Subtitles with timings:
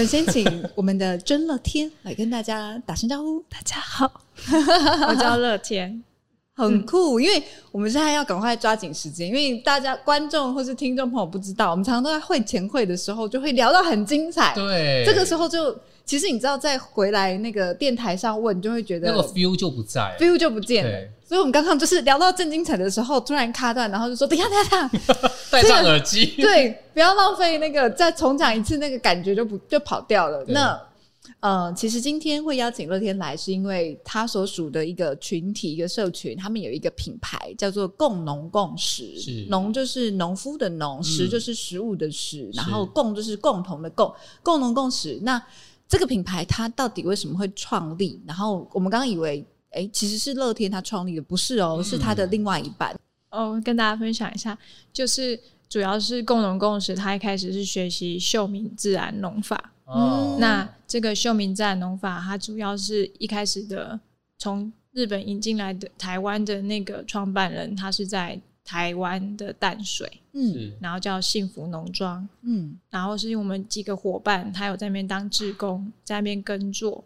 [0.00, 3.38] 们先请我们的真乐天来跟大家打声招呼。
[3.50, 4.10] 大家好，
[5.06, 6.02] 我叫乐天，
[6.56, 7.20] 很酷。
[7.20, 14.54] 因为我们现在要赶快抓紧时间，因为大家观众或是听众朋友不知道，我们常常都在会前会的时候就会聊到很精彩。
[14.54, 15.78] 对，这个时候就
[16.10, 21.08] 其实你知道，再回来那个电台上问，你就会觉得那个 feel 就不在，feel 就不见了。
[21.24, 25.30] 所以我们刚刚就是聊到正精彩的时候，突然卡断，然后就说等一下，等一下，等下。
[25.52, 30.44] 戴上耳机， 对，不要浪费那个，再重讲一次，那个感觉就不就跑掉了。
[30.48, 30.76] 那
[31.38, 39.14] 呃，其实今天会邀请乐天来，是因为他所属的一个群体、一个社群，他们有一个品牌叫做“共农共食”。
[39.22, 45.20] 是农就是农夫的农，食就是食物的食，然后共就是共同的共，共农共食。
[45.22, 45.40] 那
[45.90, 48.22] 这个品牌它到底为什么会创立？
[48.24, 52.96] 然后我们刚刚以为，哎，其实是乐天他创立的，不是哦，是他的另外一半。
[53.30, 54.56] 哦，跟大家分享一下，
[54.92, 55.38] 就是
[55.68, 56.94] 主要是共农共识。
[56.94, 59.72] 他一开始是学习秀明自然农法。
[59.84, 63.98] 哦，那这个秀明自然农法，它主要是一开始的
[64.38, 77.04] 从日本引进来的台湾的那个创办人，他是在台湾的淡水，嗯，然后叫幸福农庄，嗯，然后是我们几个伙伴，他有在那边当志工，在那边耕作，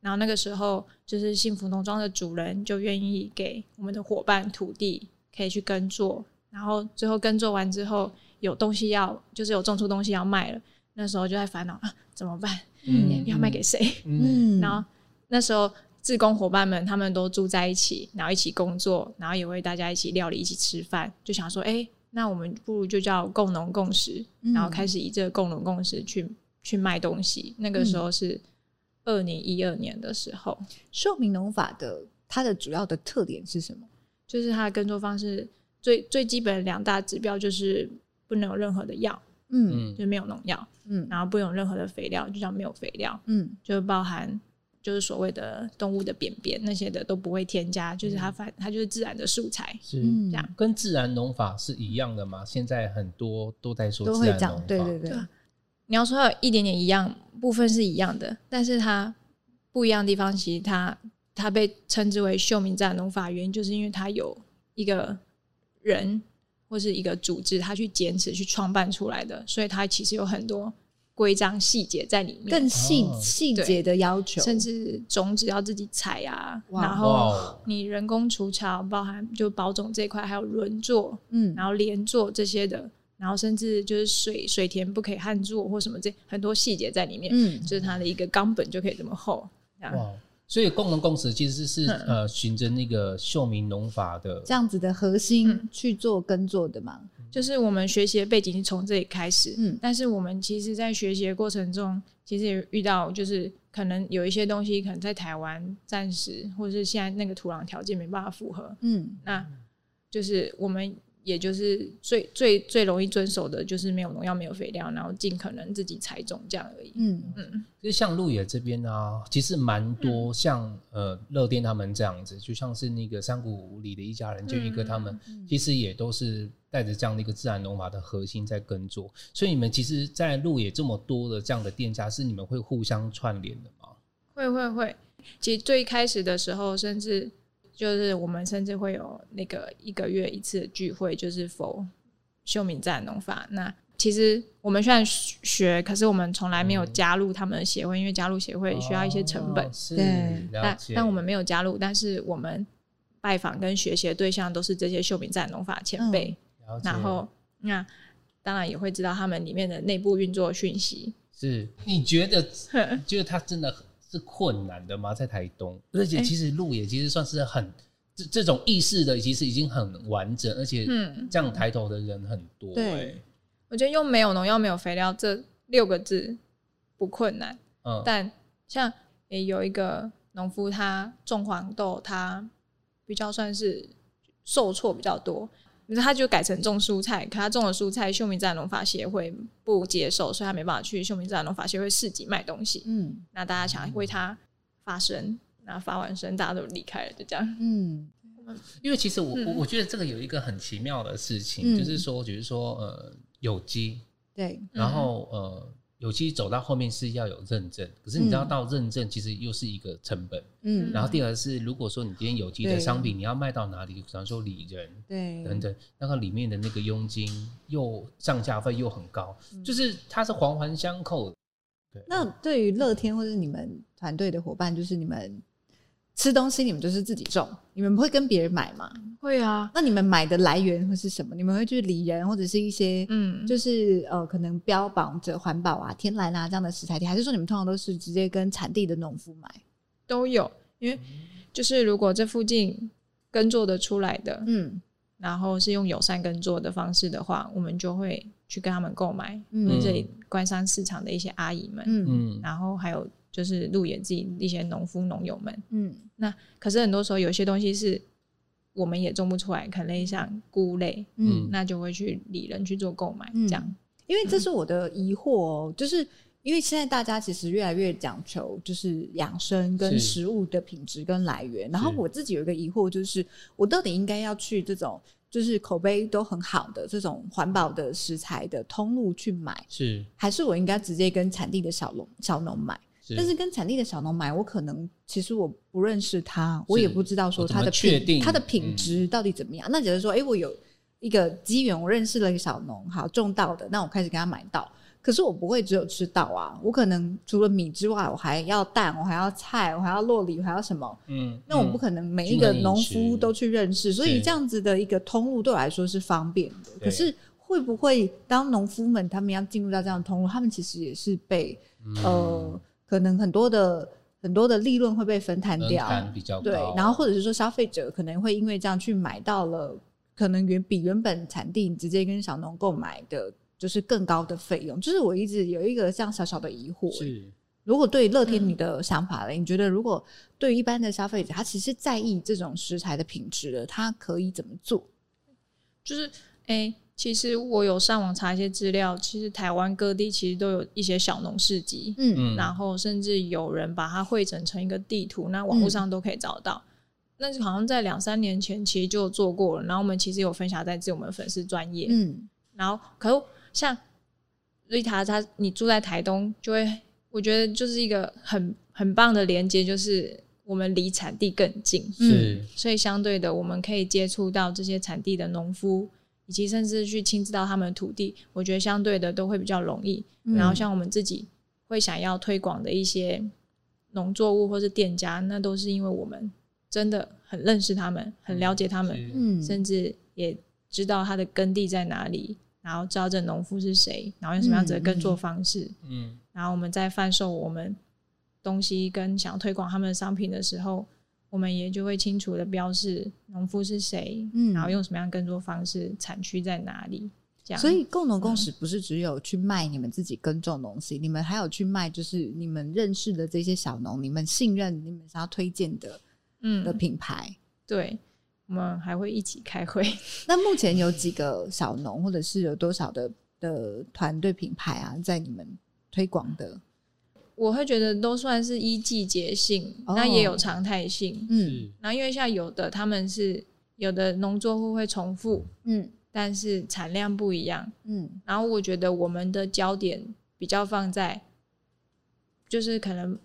[0.00, 5.08] 然后那个时候就是幸福农庄的主人就愿意给我们的伙伴土地。
[5.36, 8.10] 可以去耕作，然后最后耕作完之后
[8.40, 10.60] 有东西要，就是有种出东西要卖了，
[10.94, 12.58] 那时候就在烦恼啊，怎么办？
[12.84, 13.78] 嗯，要卖给谁？
[14.04, 14.84] 嗯，然后
[15.28, 15.72] 那时候
[16.08, 26.26] 志工伙伴们他们都住在一起，然后一起工作，然后也会大家一起料理，一起吃饭，就想说，哎，那我们不如就叫共农共食，然后开始以这个共农共食去
[26.62, 27.54] 去卖东西。
[27.58, 28.40] 那个时候是
[29.04, 30.58] 二零一二年的时候，
[30.90, 33.86] 寿明农法的它的主要的特点是什么？
[34.26, 35.46] 就是它的耕作方式
[35.82, 37.86] 最最基本的两大指标就是
[38.26, 39.20] 不能有任何的药，
[39.50, 44.40] 嗯，就没有农药，嗯，然后不用任何的肥料，就叫没有肥料，嗯，就包含
[44.88, 52.42] 就是所谓的动物的便便那些的都不会添加，就是它反它就是自然的素材，是这样，跟自然农法是一样的吗？
[52.46, 55.12] 现在很多都在说自然农法，对对对，
[55.86, 59.14] 你要说有一点点一样，部分是一样的，但是它
[59.70, 60.96] 不一样的地方，其实它。
[61.40, 64.36] 它被称之为秀明自然农法，原因就是因为它有
[64.74, 65.16] 一个
[65.82, 66.20] 人
[66.68, 70.72] 或是一个组织，他去坚持去创办出来的，所以它其实有很多
[71.18, 89.48] 规章细节在里面，更细细节的要求，甚至种子要自己采啊，然后你人工除草，包含就保种这一块，还有轮作，嗯，然后连作这些的，然后甚至就是水水田不可以旱作或什么这很多细节在里面，嗯，就是它的一个冈本就可以这么厚，
[89.80, 90.16] 这样。
[90.46, 96.98] 所以共农共食其实是呃循着那个秀明农法的这样子的核心去做耕作的嘛，
[97.30, 109.46] 就是我们学习的背景是从这里开始，嗯，但是我们其实在学习的过程中，其实也遇到就是可能有一些东西可能在台湾暂时或者是现在那个土壤条件没办法符合，嗯，那
[110.10, 110.94] 就是我们。
[111.28, 116.90] 也就是最最最容易遵守的，就是没有农药、没有肥料，然后尽可能自己采种这样而已。
[116.96, 129.12] 嗯嗯，就像鹿野这边啊，其实蛮多像呃乐店他们这样子，就像是那个山谷里的一家人，建一哥他们，其实也都是带着这样的一个自然农法的核心在耕作。
[129.34, 133.90] 所以你们其实，在鹿野这么多的这样的店家，是你们会互相串联的吗？
[134.32, 134.96] 会会会，
[135.40, 137.30] 其实最开始的时候，甚至。
[137.78, 141.86] 就是我们甚至会有那个一个月一次的聚会，就是否
[142.44, 143.46] 秀明自然农法。
[143.52, 149.64] 那其实我们虽然学，可是我们从来没有加入他们的协会，嗯、因为加入协会需要一些成本。
[149.64, 152.66] 哦、对，但但我们没有加入，但是我们
[153.20, 156.36] 拜访跟学习的对象都是这些秀明自然农法前辈。
[156.68, 157.28] 嗯、然后
[157.60, 157.86] 那
[158.42, 161.14] 当然也会知道他们里面的内部运作讯息。
[161.32, 162.42] 是，你觉得？
[163.06, 163.86] 觉得他真的很。
[164.10, 165.12] 是困难的吗？
[165.12, 167.72] 在台东，而且其实路也其实算是很、欸、
[168.14, 170.86] 这这种意识的，其实已经很完整，而且
[171.30, 172.74] 这样抬头的人很多、欸。
[172.74, 173.22] 对，
[173.68, 176.36] 我觉得用没有农药、没有肥料这六个字
[176.96, 177.58] 不困难。
[177.82, 178.30] 嗯，但
[178.66, 178.92] 像
[179.28, 182.48] 也有一个农夫，他种黄豆，他
[183.04, 183.88] 比较算是
[184.44, 185.48] 受挫比较多。
[185.96, 192.82] 他就改成种蔬菜，可他种的蔬菜，秀明自然农法协会不接受，所以他没办法去秀明自然农法协会市集卖东西。
[192.86, 194.36] 嗯，那大家想为他
[194.84, 197.56] 发声，那发完声，大家都离开了，就这样。
[197.58, 198.08] 嗯，
[198.82, 204.00] 因为其实我我、嗯我觉得这个有一个很奇妙的事情，嗯就是说，比如说，呃，有机，
[204.34, 210.42] 对，然后呃，有机走到后面是要有认证，可是你知道嗯到认证其实又是一个成本。
[210.62, 213.94] 嗯，然后第二是，如果说你今天有机的商品，你要卖到哪里？
[213.94, 217.28] 比方说里仁对，等等，那个里面的那个佣金
[217.66, 221.36] 又上架费又很高，嗯就是它是环环相扣的。
[221.92, 225.42] 对，那对于乐天或者你们团队的伙伴，就是你们
[226.18, 228.92] 吃东西，你们就是自己种，你们不会跟别人买吗？
[229.20, 231.32] 会啊，那你们买的来源会是什么？
[231.36, 239.48] 你们会去理人或者是一些，嗯，就是呃，可能标榜着环保啊、天然啊这样的食材店，还是说你们通常都是直接跟产地的农夫买？
[240.08, 240.50] 都有，
[240.80, 240.98] 因为
[241.52, 242.90] 就是如果这附近
[243.30, 244.82] 耕作的出来的，嗯
[245.18, 249.40] 然后是用友善耕作的方式的话，我们就会去跟他们购买。
[249.50, 255.62] 嗯因为这里关山市场的一些阿姨们，嗯嗯，然后还有就是路演自己一些农夫农友们。
[255.70, 258.00] 嗯那可是很多时候有些东西是
[258.72, 263.74] 我们也种不出来，可能像菇类，嗯，那就会去理人去做购买，嗯这样。
[264.06, 266.06] 因为这是我的疑惑哦，就是
[266.42, 274.98] 因为现在大家其实越来越讲求就是养生跟食物的品质跟来源，然后我自己有一个疑惑，就是我到底应该要去这种
[275.30, 282.80] 就是口碑都很好的这种环保的食材的通路去买，是还是我应该直接跟产地的小农小农买？
[283.08, 289.68] 是，但是跟产地的小农买，我可能其实我不认识他，我也不知道说他的品他的品质到底怎么样。
[289.70, 290.54] 那假如说，哎、我有
[291.00, 294.70] 一个机缘，我认识了一个小农，好种稻的，那我开始给他买稻。
[295.00, 300.98] 可是我不会只有吃稻啊，我可能除了米之外，我还要蛋，我还要菜，我还要落梨，我还要什么？
[301.06, 306.70] 嗯，那我不可能每一个农夫都去认识，所以这样子的一个通路对我来说是方便的。
[306.80, 313.88] 可是会不会当农夫们他们要进入到这样的通路，他们其实也是被、嗯呃，可能很多的
[314.22, 319.78] 很多的利润会被分摊掉，槛比较，对，然后或者是说消费者可能会因为这样去买到了
[320.14, 324.80] 可能原比原本产地直接跟小农购买的，就是更高的费用。
[324.80, 327.32] 就是我一直有一个这样小小的疑惑、欸是
[327.64, 329.32] 如果对乐天你的想法呢？
[329.32, 330.02] 你觉得如果
[330.38, 334.82] 对于一般的消费者，他其实在意这种食材的品质的，他可以怎么做？
[335.84, 336.10] 就是，
[336.46, 346.60] 哎、其实我有上网查一些资料，其实台湾各地其实都有一些小农市集，嗯嗯，然后甚至有人把它汇整成一个地图，那网络上都可以找到。
[347.16, 352.28] 那好像在两三年前其实就做过了，然后我们其实有分享在自我们粉丝专业，嗯。
[352.56, 353.78] 然后可是像
[354.66, 356.68] 瑞塔他，你住在台东，就会
[357.10, 362.44] 我觉得就是一个很很棒的连接，就是我们离产地更近，是。
[362.56, 365.88] 所以相对的，我们可以接触到这些产地的农夫，
[366.28, 370.04] 以及甚至去亲自到他们的土地，我觉得相对的都会比较容易。
[370.24, 371.26] 嗯然后像我们自己
[371.66, 373.24] 会想要推广的一些
[373.92, 376.30] 农作物或是店家，那都是因为我们
[376.70, 380.36] 真的很认识他们，很了解他们，嗯甚至也
[380.68, 385.70] 知道他的耕地在哪里，然后知道这农夫是谁，然后用什么样子的耕作方式。
[385.88, 387.74] 嗯然后我们在贩售我们
[388.42, 390.86] 东西跟想要推广他们的商品的时候，
[391.30, 397.10] 我们也就会清楚的标示农夫是谁，嗯然后用什么样的耕作方式，产区在哪里，
[397.44, 397.60] 这样。
[397.60, 406.00] 所以共农共识不是只有去卖你们自己耕种东西，你们还有去卖就是你们认识的这些小农，你们信任、你们想要推荐的
[406.40, 407.36] 嗯的嗯，品牌。
[407.66, 407.98] 对，
[408.46, 409.82] 我们还会一起开会。
[410.26, 415.46] 那目前有几个小农，或者是有多少的的团队品牌啊，在你们
[415.90, 416.58] 推广的？
[417.38, 421.26] 我会觉得都算是一季节性，哦那也有常态性。
[421.30, 423.44] 嗯是然后因为像有的他们是
[423.76, 427.70] 有的农作物会重复，嗯但是产量不一样。
[427.84, 431.20] 嗯然后我觉得我们的焦点比较放在，
[432.48, 433.16] 就是可能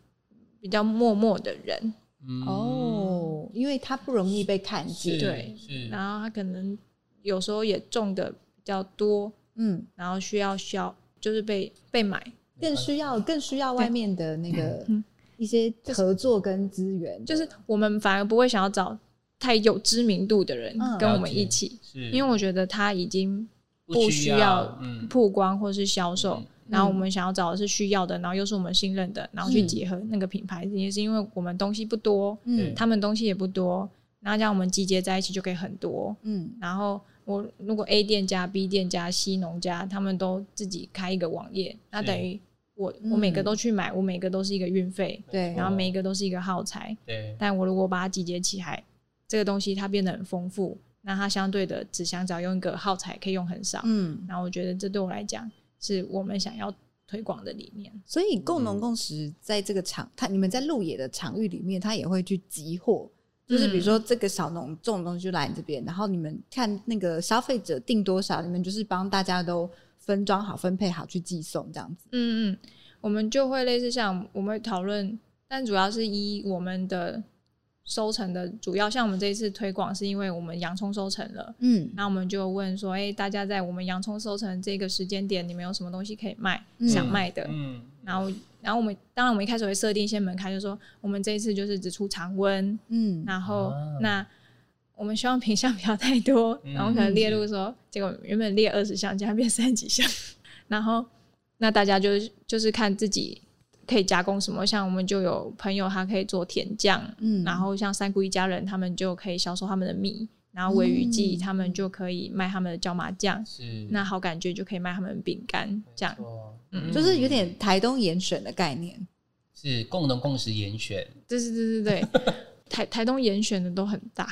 [0.62, 1.94] 比较默默的人，
[2.28, 5.20] 嗯哦，因为他不容易被看是见。
[5.20, 6.78] 对是然后他可能
[7.24, 12.22] 有时候也种的比较多，嗯，然后需要销，就是被被买，
[12.64, 15.04] 更需要更需要外面的那个嗯
[15.38, 18.98] 一些合作跟资源的，就是我们反而不会想要找
[19.40, 23.48] 太有知名度的人嗯跟我们一起，嗯因为我觉得他已经
[23.86, 24.80] 不不需需要
[25.10, 26.36] 曝光或是销售。
[26.36, 33.88] 嗯然后我们想要找的是需要的，然后又是我们信任的，然后去嗯结合那个品牌，也是因为我们东西不多，嗯他们东西也不多，
[34.22, 36.16] 然后这样我们集结在一起就可以很多。
[36.24, 42.40] 嗯然后我如果 A 店家、B 店家、C 农家，他们都自己开一个网页，那等于
[42.76, 45.54] 我嗯我每个都去买，我每个都是一个运费，对。
[45.54, 46.96] 然后每一个都是一个耗材。
[47.06, 47.36] 对。
[47.40, 48.84] 但我如果把它集结起来，
[49.28, 55.50] 这个东西它变得很丰富，那它相对的纸箱只要用一个耗材可以用很少，嗯，然后我觉得这对我来讲
[55.80, 56.74] 是我们想要
[57.06, 57.92] 推广的理念。
[58.06, 63.10] 所以共农共识在这个场，它你们在路野的场域里面，它也会去集货，
[63.46, 69.70] 就是比如说这个小农种的东西就来你这边，然后你们看那个消费者定多少，你们就是帮大家都
[70.06, 72.08] 分装好、分配好去寄送这样子。
[72.12, 72.58] 嗯嗯，
[73.02, 77.24] 我们就会类似像我们会讨论，但主要是以我们的。
[77.86, 88.32] 收成的主要，像我们这一次推广，是因为我们洋葱收成了，嗯，那我们就问说，哎、欸，大家在我们洋葱收成这个时间点，你们有什么东西可以卖，嗯、想卖的，嗯，然后，
[88.62, 94.26] 然后我们当然我们一开始会设定一些门槛，就说我们这一次就是只出常温，嗯，然后、啊、那
[95.04, 100.10] 我们希望品项不要太多，然后可能列入说，嗯、结果原本列二十项，现在变三十几项，
[100.70, 101.06] 然后
[101.58, 102.12] 那大家就
[102.48, 103.42] 就是看自己。
[103.86, 104.66] 可以加工什么？
[104.66, 116.16] 像我们就有朋友，他可以做甜酱，嗯，然后像三姑一家人，他们就可以销售他们的米，然后鮪鱼季他们就可以卖他们的椒麻酱，是，那好感觉就可以卖他们的饼干，这样，
[116.72, 119.06] 嗯，就是有点台东严选的概念，
[119.54, 122.08] 是共同共识严选，对对对对对，
[122.70, 124.28] 台台东严选的都很大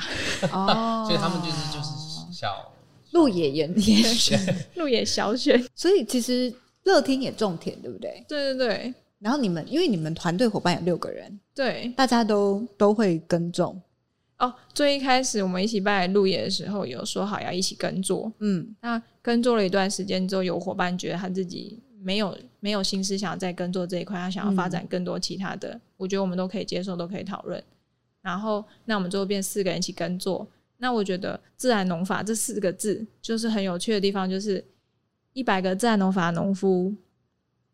[0.52, 2.72] 哦， 所以他们就是就是小
[3.12, 4.38] 鹿野严严选，
[4.76, 6.52] 鹿野小选，所以其实
[6.84, 8.24] 乐天也种田，对不对？
[8.28, 8.94] 对对对。
[9.18, 13.80] 然后你们，因为你们团队伙伴有六个人，对，大家都都会耕种。
[14.38, 18.32] 哦，最一开始我们一起办来鹿野的时候，有说好要一起耕作。
[18.40, 25.68] 嗯，那耕作了一段时间之后，有伙伴觉得他自己没有没有心思想要再耕作这一块，他想要发展更多其他的。
[25.68, 27.62] 嗯、我觉得我们都可以接受，都可以讨论。
[28.22, 30.48] 然后，那我们最后变四个人一起耕作。
[30.78, 34.64] 那我觉得自然农法这四个字就是很有趣的地方，就是
[35.34, 36.94] 一百个自然农法的农夫，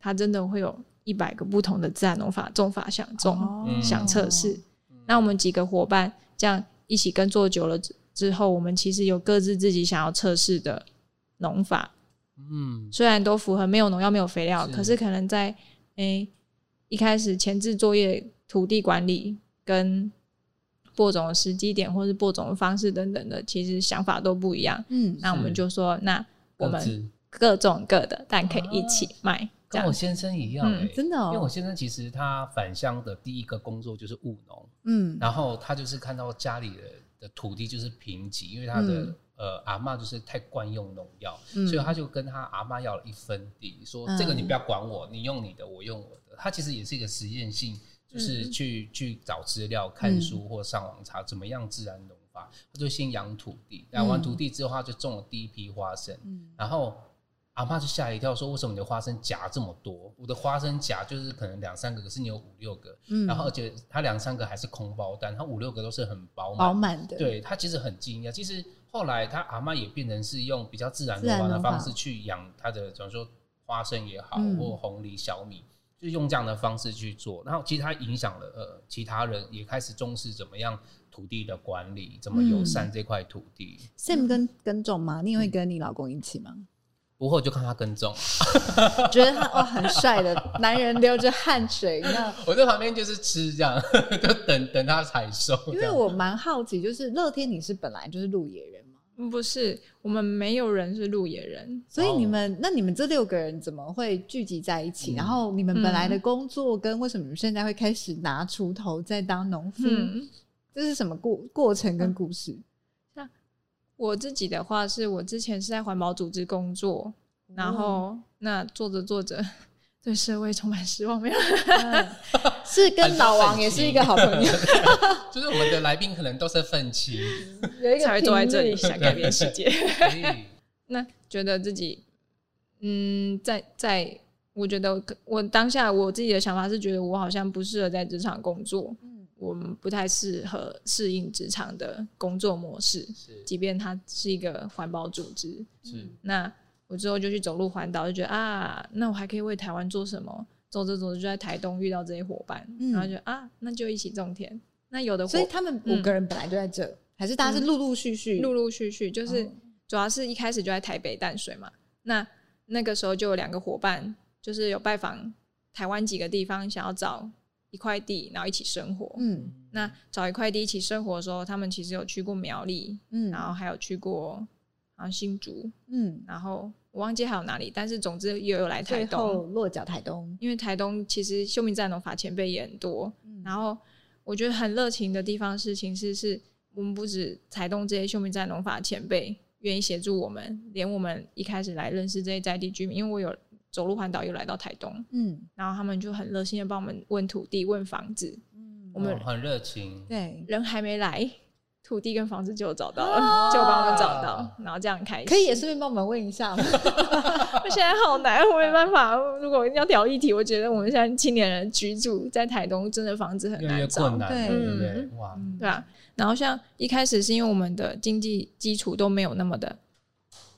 [0.00, 0.76] 他真的会有。
[1.04, 4.60] 一百个不同的自然农法种法想种，想测试。
[5.06, 7.80] 那我们几个伙伴这样一起耕作久了
[8.12, 10.84] 之后，我们其实有各自自己想要测试的
[11.38, 11.92] 农法。
[12.36, 15.46] 嗯，虽然都符合没有农药、没有肥料，是可是可能在
[15.96, 16.28] 诶、欸、
[16.90, 20.12] 一开始前置作业、土地管理跟
[20.98, 24.84] 播种的时机点，或是播种的方式等等的，其实想法都不一样。
[24.88, 26.26] 嗯，那我们就说，那
[26.56, 29.48] 我们各种各的，但可以一起卖。
[29.68, 36.82] 跟我先生一样、欸嗯，真的、哦，因为我先生其实他返乡的第一个工作就是务农，嗯，然后他就是看到家里的
[37.20, 46.36] 的土地就是贫瘠，因为他的、嗯、呃阿嬷就是太惯用农药，嗯、所以他就跟他阿嬷要了一分地，说这个你不要管我，你用你的，我用我的。
[46.40, 47.78] 他其实也是一个实验性，
[48.08, 52.50] 就是去、嗯、去找资料、看书或上网查怎么样自然农法。
[52.72, 56.96] 他就先养土地，养完土地之后，他就种了第一批花生，嗯、然后。
[57.54, 60.14] 阿妈就吓一跳，说：“为什么你的花生夹这么多？
[60.16, 67.18] 我的花生夹就是可能两三个，可是你有五六个，嗯，然后而且它两三个还是空包蛋，它五六个都是很饱满饱满的。
[67.18, 68.30] 对，他其实很惊讶。
[68.30, 73.28] 其实后来他阿妈也变成是用比较自然农法的方式去养他的，比如说
[73.66, 75.64] 花生也好，嗯、或红梨、小米，
[76.00, 77.42] 就用这样的方式去做。
[77.44, 80.78] 然后其实他影响了呃其他人，也开始重视怎么样
[81.10, 83.78] 土地的管理，怎么友善这块土地。
[83.80, 85.20] 嗯、Sam 跟耕种吗？
[85.22, 86.54] 你也会跟你老公一起吗？”
[87.18, 88.14] 不会，就看他耕种，
[89.10, 93.76] 觉得他哇很帅的男人流着汗水，那我在旁边就是吃这样，
[94.22, 95.52] 就等等他采收。
[95.66, 98.87] 因为我蛮好奇，就是乐天你是本来就是鹿野人吗？
[99.30, 105.14] 不是，我们没有人是鹿野人，所以你们、哦、那你们这六个人怎么会聚集在一起？
[105.14, 109.82] 嗯、然后你们本来的工作跟为什么你们现在会开始拿锄头在当农夫？
[109.88, 110.28] 嗯、
[110.72, 112.52] 这是什么过过程跟故事？
[113.16, 113.28] 嗯
[113.96, 117.12] 我自己的话，是我之前是在环保组织工作，
[117.56, 119.44] 然后那做着做着，
[120.08, 121.36] 对社会充满失望，没有？
[122.64, 124.52] 是跟老王也是一个好朋友，
[125.30, 127.14] 就是我们的来宾可能都是愤青，
[127.82, 129.70] 有一个才会坐在这里想改变世界。
[130.88, 132.02] 那觉得自己，
[132.80, 134.18] 嗯，在在，
[134.54, 138.96] 我觉得我当下我自己的想法是觉得我好像不适合在职场工作。
[139.36, 145.64] 我们不太适合适应职场的工作模式，是即便它是一个环保组织。
[145.84, 146.52] 是，那
[146.88, 150.46] 我之后就去走路环岛，就觉得啊，那我还可以为台湾做什么？
[150.68, 154.60] 走着走着就在台东遇到这些伙伴，嗯、然后就啊，那就一起种田。
[154.88, 159.48] 那有的，所以他们五个人本来就在这，嗯、还是大家是陆陆续续、陆陆续续，就是
[159.86, 161.70] 主要是一开始就在台北淡水嘛。
[162.02, 162.26] 那
[162.66, 165.32] 那个时候就有两个伙伴，就是有拜访
[165.72, 167.30] 台湾几个地方，想要找。
[167.70, 169.14] 一块地，然后一起生活。
[169.18, 174.42] 嗯，那找一块地一起生活的时候，他们其实有去过苗栗，嗯，然后还有去过
[174.98, 180.36] 啊新竹，嗯，然后我忘记还有哪里，但是总之又有来台东，落脚台东。
[180.40, 183.78] 因为台东其实秀明自然农法前辈也很多，嗯，然后
[184.24, 186.40] 我觉得很热情的地方是，其实是
[186.74, 193.34] 我们不止台东这些秀明自然农法前辈愿意协助我们，连我们一开始来认识这些在地居民，因为我有
[193.70, 201.30] 走路环岛又来到台东，嗯，然后他们就很热心的帮我们问土地、问房子，嗯，我们、哦、很热情，对，人还没来。
[201.88, 205.24] 土地跟房子就找到了，哦、就帮我们找到，然后这样开始。
[205.24, 206.62] 可以也顺便帮我们问一下吗？
[206.62, 209.16] 我 现在好难，我没办法。
[209.40, 215.82] 如果要聊议题，我觉得我们现在青年人居住在台东，真的房子很难找，越越对，对对对，哇，对啊。
[216.14, 219.74] 然后像一开始是因为我们的经济基础都没有那么的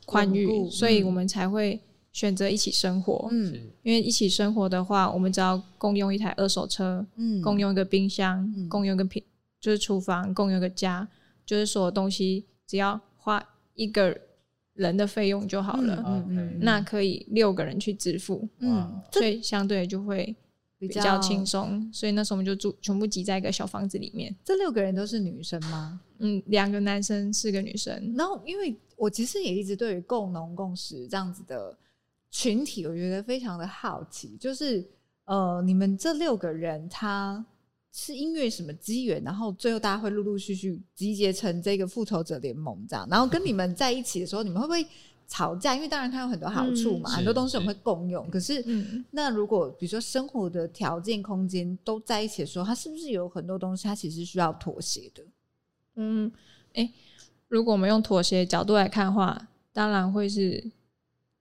[0.06, 1.80] 宽裕，嗯、所以我们才会
[2.12, 3.28] 选择一起生活。
[3.30, 9.22] 嗯，因为一起生活的话，我们只要共用一台二手车，嗯，共用一个冰箱，嗯、共用一个平
[9.60, 11.06] 就是厨房，共用一个家。
[11.50, 14.16] 就是所有东西只要花一个
[14.74, 20.32] 人的费用就好了，嗯嗯，那可以六个人去支付，嗯，所以相对就会
[20.78, 21.92] 比较轻松。
[21.92, 24.32] 所以那时候我们就住全部挤在一个小房子里面。
[24.44, 26.00] 这六个人都是女生吗？
[26.20, 28.14] 嗯，两个男生，四个女生。
[28.16, 31.76] 然后，因为我其实也一直对于共农共食这样子的
[32.30, 34.88] 群体，我觉得非常的好奇，就是
[35.24, 37.44] 呃，你们这六个人他。
[37.92, 44.86] 是因为什么机缘，然后最后大家会陆陆续续集结成这个复仇者联盟这样，然后跟你们在一起的时候，你们会不会
[45.26, 45.74] 吵架？
[45.74, 48.24] 因为当然它有很多好处嘛，嗯、很多东西我们会共用。
[48.26, 55.22] 是可是，嗯、那如果比如说生活的条件、空间都在一起的时候，它是不是有很多东西它其实需要妥协的？
[55.96, 56.30] 嗯，
[56.74, 56.92] 哎、欸，
[57.48, 60.70] 如果我们用妥协角度来看的话，当然会是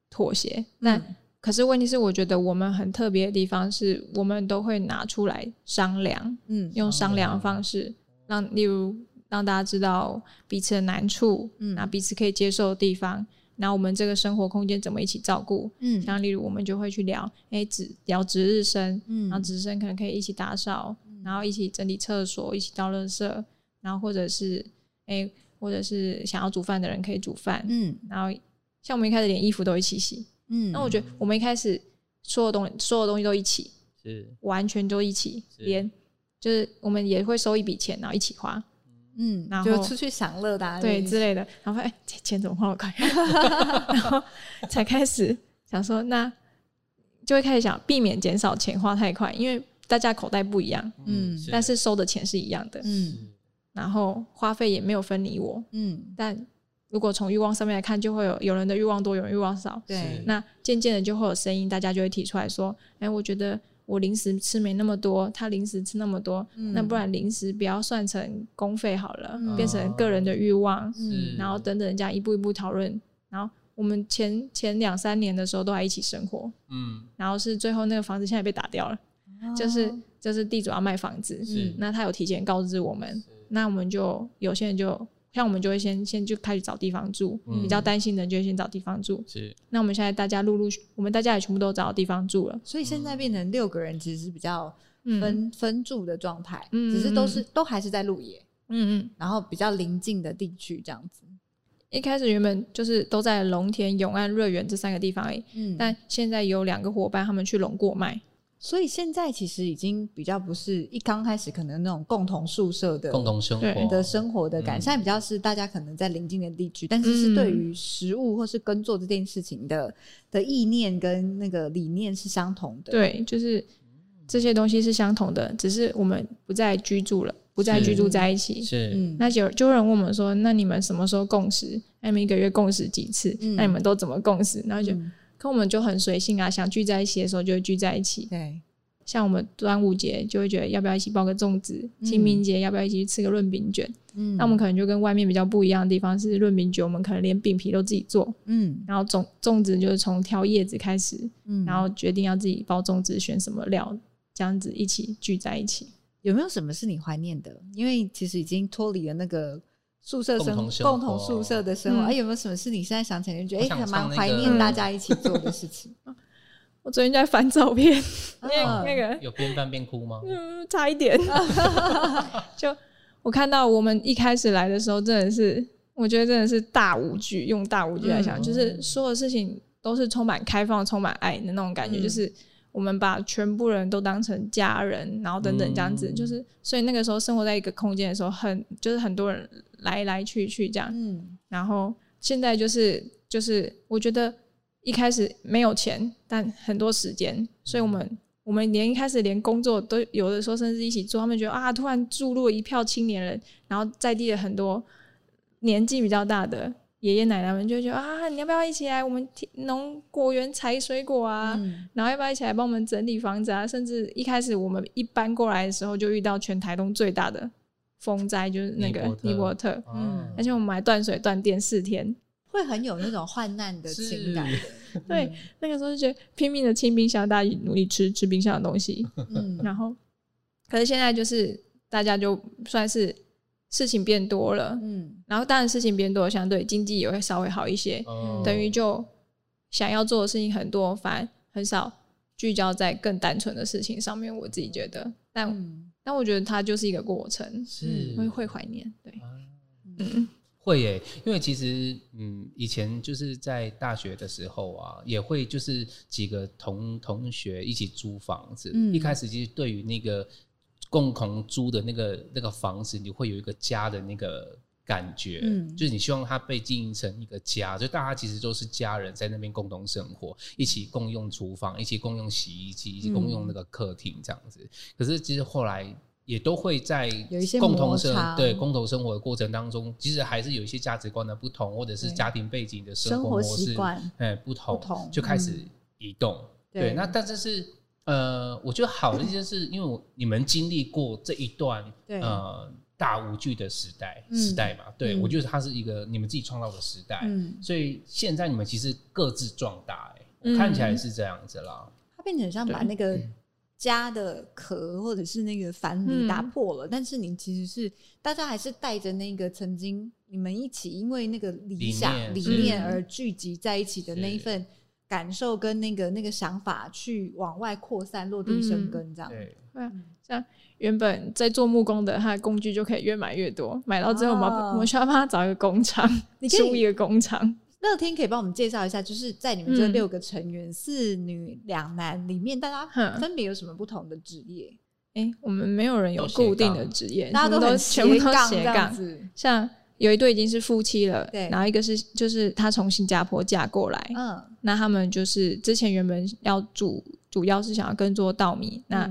[0.10, 0.66] 妥协。
[0.80, 7.94] 那、嗯可是问题是，我觉得我们很特别的地方是，我们都会拿出来商量，嗯，用商量的方式，
[8.28, 8.94] 让例如
[9.30, 20.94] 让大家知道彼此的难处，嗯，那彼此可以接受的地方，那我们这个生活空间怎么一起照顾，嗯，像例如我们就会去聊，哎、欸，值聊值日生，嗯，然后值日生可能可以一起打扫，
[21.24, 23.44] 然后一起整理厕所，一起倒垃圾，
[23.80, 24.66] 然后或者是
[25.06, 28.38] 哎、欸，或者是想要煮饭的人可以煮饭，嗯，然后
[28.82, 30.26] 像我们一开始连衣服都一起洗。
[30.50, 31.80] 嗯，那我觉得我们一开始
[32.24, 34.28] 所有东西，所有东西都一起，是。
[34.42, 35.64] 完全就一起，是。
[35.64, 35.90] 连
[36.40, 38.62] 就是我们也会收一笔钱，然后一起花，
[39.18, 42.94] 嗯，然后就出去享乐的对之类的，然后发现哎，钱怎么花那么快？
[43.94, 44.22] 然后
[44.70, 45.36] 才开始
[45.70, 46.32] 想说，那
[47.26, 53.14] 就会开始想避免减少钱花太快，因为大家口袋不一样，嗯，但是收的钱是一样的，嗯，
[53.74, 56.48] 然后花费也没有分你我，嗯，但。
[56.90, 59.80] 如果从欲望上面来看，就会有有人的欲望多，有人欲望少。
[59.86, 70.92] 对，那渐渐的就会有声音，大家就会提出来说：“哎、欸，我觉得我零食吃没那么多，他零食吃那么多，嗯、那不然零食不要算成公费好了，嗯、变成个人的欲望。
[70.98, 73.00] 嗯”然后等等，人家一步一步讨论。
[73.30, 76.52] 然后我们前前两三年的时候都还一起生活。
[76.72, 77.04] 嗯。
[77.16, 79.00] 然后是最后那个房子现在被打掉了，
[79.44, 85.08] 哦、就是就是地主要卖房子，是那他有提前告知我们，那我们就有些人就。
[85.32, 89.24] 像我们就会先先就开始找地方住，嗯、比较担心的人就会先找地方住。
[89.28, 101.22] 是，那我们现在大家陆陆续，我们大家也全部都找到地方住了，所以现在变成六个人，其实是比较分、嗯、分住的状态，嗯、只是都是都还是在鹿野，嗯嗯，然后比较邻近的地区这样子。
[101.92, 108.20] 一开始原本就是都在龙田、永安、瑞园这三个地方而已，嗯，但现在有两个伙伴他们去龙过卖。
[108.62, 119.94] 所以现在其实已经比较不是一刚开始可能那种共同宿舍的共同生活的生活的感，嗯、现在比较是大家可能在邻近的地区，但是是对于食物或是耕作这件事情的
[120.30, 122.92] 的意念跟那个理念是相同的。
[122.92, 123.66] 对，就是
[124.28, 128.62] 这些东西是相同的，只是我们不再居住了，不再居住在一起。
[128.62, 131.82] 是，嗯、那就就有人问我们说，那你们什么时候共食？
[132.02, 133.34] 那你们一个月共食几次？
[133.40, 134.62] 嗯、那你们都怎么共食？
[134.68, 134.92] 然后就。
[134.92, 138.28] 嗯可我们就很随性啊，想聚在一起的时候就会聚在一起。
[138.30, 138.62] 对，
[139.06, 143.90] 像我们端午节就会觉得要不要一起包个粽子，清明节要不要一起去吃个润饼卷？
[144.16, 148.32] 嗯，那我们可能就跟外面比较不一样的地方是润饼卷，我们可能连饼皮都自己做。
[148.46, 153.98] 嗯，然后粽粽子就是从挑叶子开始，嗯，然后决定要自己包粽子，选什么料，
[154.34, 155.88] 这样子一起聚在一起。
[156.22, 157.62] 有没有什么是你怀念的？
[157.74, 159.62] 因为其实已经脱离了那个。
[160.02, 165.94] 宿舍生活，共同宿舍的生活，哎，有没有什么事你现在想起来就觉得哎，还蛮怀念大家一起做的事情？
[166.82, 168.02] 我 昨天在翻照片，
[168.42, 170.22] 那那个有边翻边哭吗？
[170.26, 171.20] 嗯，差一点。
[172.58, 172.76] 就
[173.22, 182.32] 我看到我们一开始来的时候，真的是，我觉得真的是大无惧，用大无惧来想，就是所有事情都是充满开放、充满爱的那种感觉，就是。
[182.72, 190.90] 我们把全部人都当成家人，然后等等这样子，嗯、就是所以那个时候生活在一个空间的时候，很就是很多人来来去去这样。
[190.94, 194.34] 嗯，然后现在就是就是我觉得
[194.84, 204.84] 一开始没有钱，但很多时间，所以我们我们连一开始连工作都有的时候甚至一起做，他们觉得啊，突然注入了一票青年人，然后在地的很多
[205.62, 206.74] 年纪比较大的。
[207.02, 211.56] 爷爷奶奶们就觉得啊，你要不要一起来我们农果园采水果啊？
[211.58, 213.66] 嗯、然后要不要一起来帮我们整理房子啊？
[213.66, 217.50] 甚至一开始我们一搬过来的时候，就遇到全台东最大的
[218.00, 219.74] 风灾，就是那个尼伯特。
[219.76, 222.14] 特嗯，而且我们还断水断电四天，
[222.48, 224.46] 会很有那种患难的情感。
[225.08, 229.08] 对，嗯、那个时候就觉得拼命的清冰箱，大家努力吃吃冰箱的东西。
[229.30, 229.96] 嗯，然后，
[230.68, 231.58] 可是现在就是
[231.90, 233.16] 大家就算是。
[233.70, 239.04] 事情变多了，嗯，然后当然事情变多了，相对经济也会稍微好一些，嗯，等于就
[239.70, 241.92] 想要做的事情很多，反而很少
[242.36, 244.36] 聚焦在更单纯的事情上面。
[244.36, 248.16] 我自己觉得，但、嗯、但我觉得它就是一个过程，是。
[248.18, 249.14] 会会怀念，对，
[250.00, 250.28] 嗯，
[250.58, 260.28] 会耶，因为其实嗯，以前就是在大学的时候啊，也会就是几个同同学一起租房子，嗯，一开始其实对于那个。
[260.90, 274.62] 共同租的那个那个房子，你会有一个家的那个感觉，嗯，就是你希望它被经营成一个家，就大家其实都是家人，在那边共同生活，一起共用厨房，一起共用洗衣机，一起共用那个客厅这样子。
[274.64, 277.08] 嗯、可是其实后来也都会在
[277.60, 283.76] 共同生对共同生活的过程当中，其实还是有一些价值观的不同，或者是家庭背景的生活模式，
[284.18, 285.64] 哎，不同，不同就开始
[286.00, 286.36] 移动。
[286.74, 287.76] 嗯、对，那但这是。
[288.06, 292.22] 呃，我觉得好的一件事，因为我你们经历过这一段对。
[292.22, 301.90] 呃大无惧的时代时代嘛，嗯、对、嗯、我觉得它是一个你们自己创造的时代，嗯、所以现在你们其实各自壮大、欸，看起来是这样子啦。
[302.18, 303.18] 它变成像把那个
[303.78, 307.90] 家的壳或者是那个樊篱打破了，嗯、但是你其实是
[308.22, 314.66] 大家还是带着那个曾经你们一起因为那个理想理念，理念而聚集在一起的那一份。
[315.10, 319.30] 感受跟那个那个想法去往外扩散，落地生根，这样。
[319.32, 319.58] 对，
[320.22, 320.46] 像
[320.78, 327.58] 原本在做木工的，他的工具就可以越买越多，买到之后我们我们需要帮他找一个工厂，你租一个工厂。
[327.80, 332.86] 乐天可以帮我们介绍一下，就是在你们这六个成员四女两男里面，大家
[333.20, 334.78] 分别有什么不同的职业？
[335.16, 338.96] 哎，我们没有人有固定的职业，大家都全部都斜杠，
[339.34, 339.70] 像。
[340.00, 349.10] 有一对已经是夫妻了，对，然后一个是就是他从新加坡嫁过来，嗯，那他们就是之前原本要主主要是想要耕作稻米，那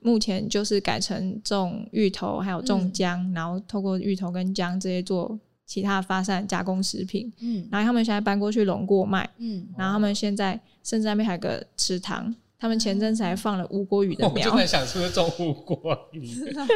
[0.00, 12.34] 目前就是改成种芋头，还有种姜，嗯、然后透过芋头跟姜这些做其他的发散加工食品，嗯，然后他们现在搬过去龙过卖，嗯，然后他们现在甚至那边还有个池塘。
[12.60, 16.26] 他们前阵子还放了吴郭鱼的苗，我就在想是不是种吴郭鱼，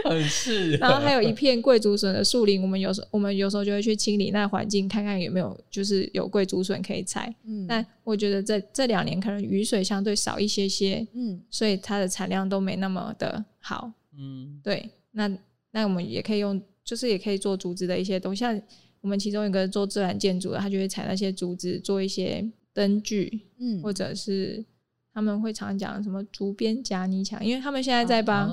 [0.04, 0.76] 很是。
[0.76, 7.34] 然后还有一片桂竹笋的树林，我们有时候我们有时候就会去清理那环境，看看有没有就是有桂竹笋可以采。
[7.44, 13.90] 嗯，但我觉得这这两年可能雨水相对少一些些，嗯，所以它的产量都没那么的好。
[14.16, 15.28] 嗯，对，那
[15.72, 18.62] 那我们也可以用，就是也可以做竹子的一些东西，像
[19.00, 24.64] 我们其中一个做自然建筑的，他就会采那些竹子做一些灯具，嗯，或者是。
[25.14, 28.50] 他们会常讲什么竹编夹泥墙，因为他们现在在帮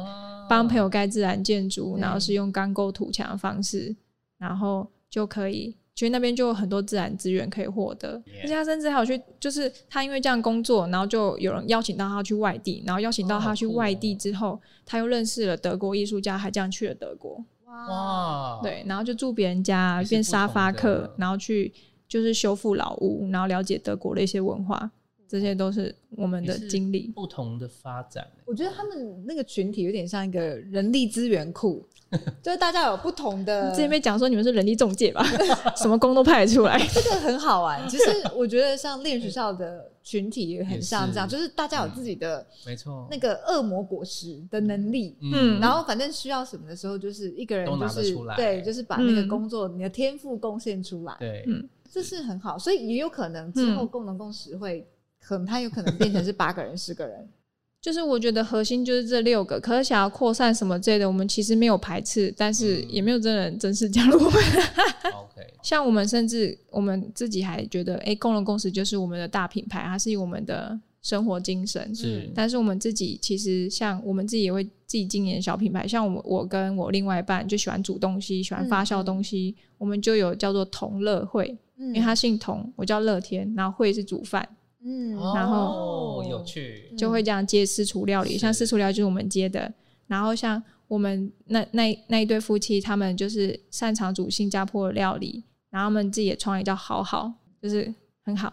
[0.50, 3.95] 帮、啊、朋友盖自然建筑，然后是用钢构土墙的方式，
[4.38, 8.22] 然后就可以，其实那边就有很多自然资源可以获得。
[8.41, 17.43] 而且他甚至还有去，就是他因为这样工作，然后就有人邀请到他去外地，然后邀请到他去外地之后，哦、他又认识了德国艺术家，还这样去了德国。
[17.65, 21.72] 哇，对，然后就住别人家变沙发客，然后去
[22.08, 24.91] 就是修复老屋，然后了解德国的一些文化。
[25.30, 28.28] 这些都是我们的经历，不同的发展。
[28.46, 31.88] 我觉得他们那个群体有点像一个人力资源库，
[32.42, 33.70] 就是大家有不同的。
[33.70, 35.24] 之前被讲说你们是人力中介吧，
[35.78, 37.80] 什么工都派得出来，这个很好玩。
[37.88, 43.08] 其实我觉得像猎人学校的群体也很像这样，就是大家有自己的没错。
[43.12, 54.88] 那个恶魔果实的能力，嗯，然后反正需要什么的时候，就是一个人就是对，就是把那个工作你的天赋贡献出来，对，嗯，这是很好，所以也有可能之后共同共识会。
[55.30, 57.30] 可能他有可能变成是八个人、十个人，
[57.80, 59.60] 就是我觉得核心就是这六个。
[59.60, 64.42] 可是想要扩散什么之类的，我们其实没有排斥，但是也没有真人正式加入我们。
[65.13, 71.94] OK，像我们甚至我们自己还觉得，哎、欸，共荣共识就是我们的大品牌，它是我们的生活精神。
[71.94, 84.48] 是，但是我们自己其实像我们自己也会自己经营小品牌，像我我跟我另外一半就喜欢煮东西，喜欢发酵东西，嗯、我们就有叫做同乐会，嗯、因为他姓同，我叫乐天，然后会是煮饭。
[84.84, 89.72] 嗯，然后有趣，就会这样接私厨料理，像私厨料理就是我们接的。
[90.08, 97.94] 然后像我们那那那一对夫妻，他们就是擅长煮新加坡的料理，然后他们自己也创业叫好好，就是
[98.26, 98.52] 很好，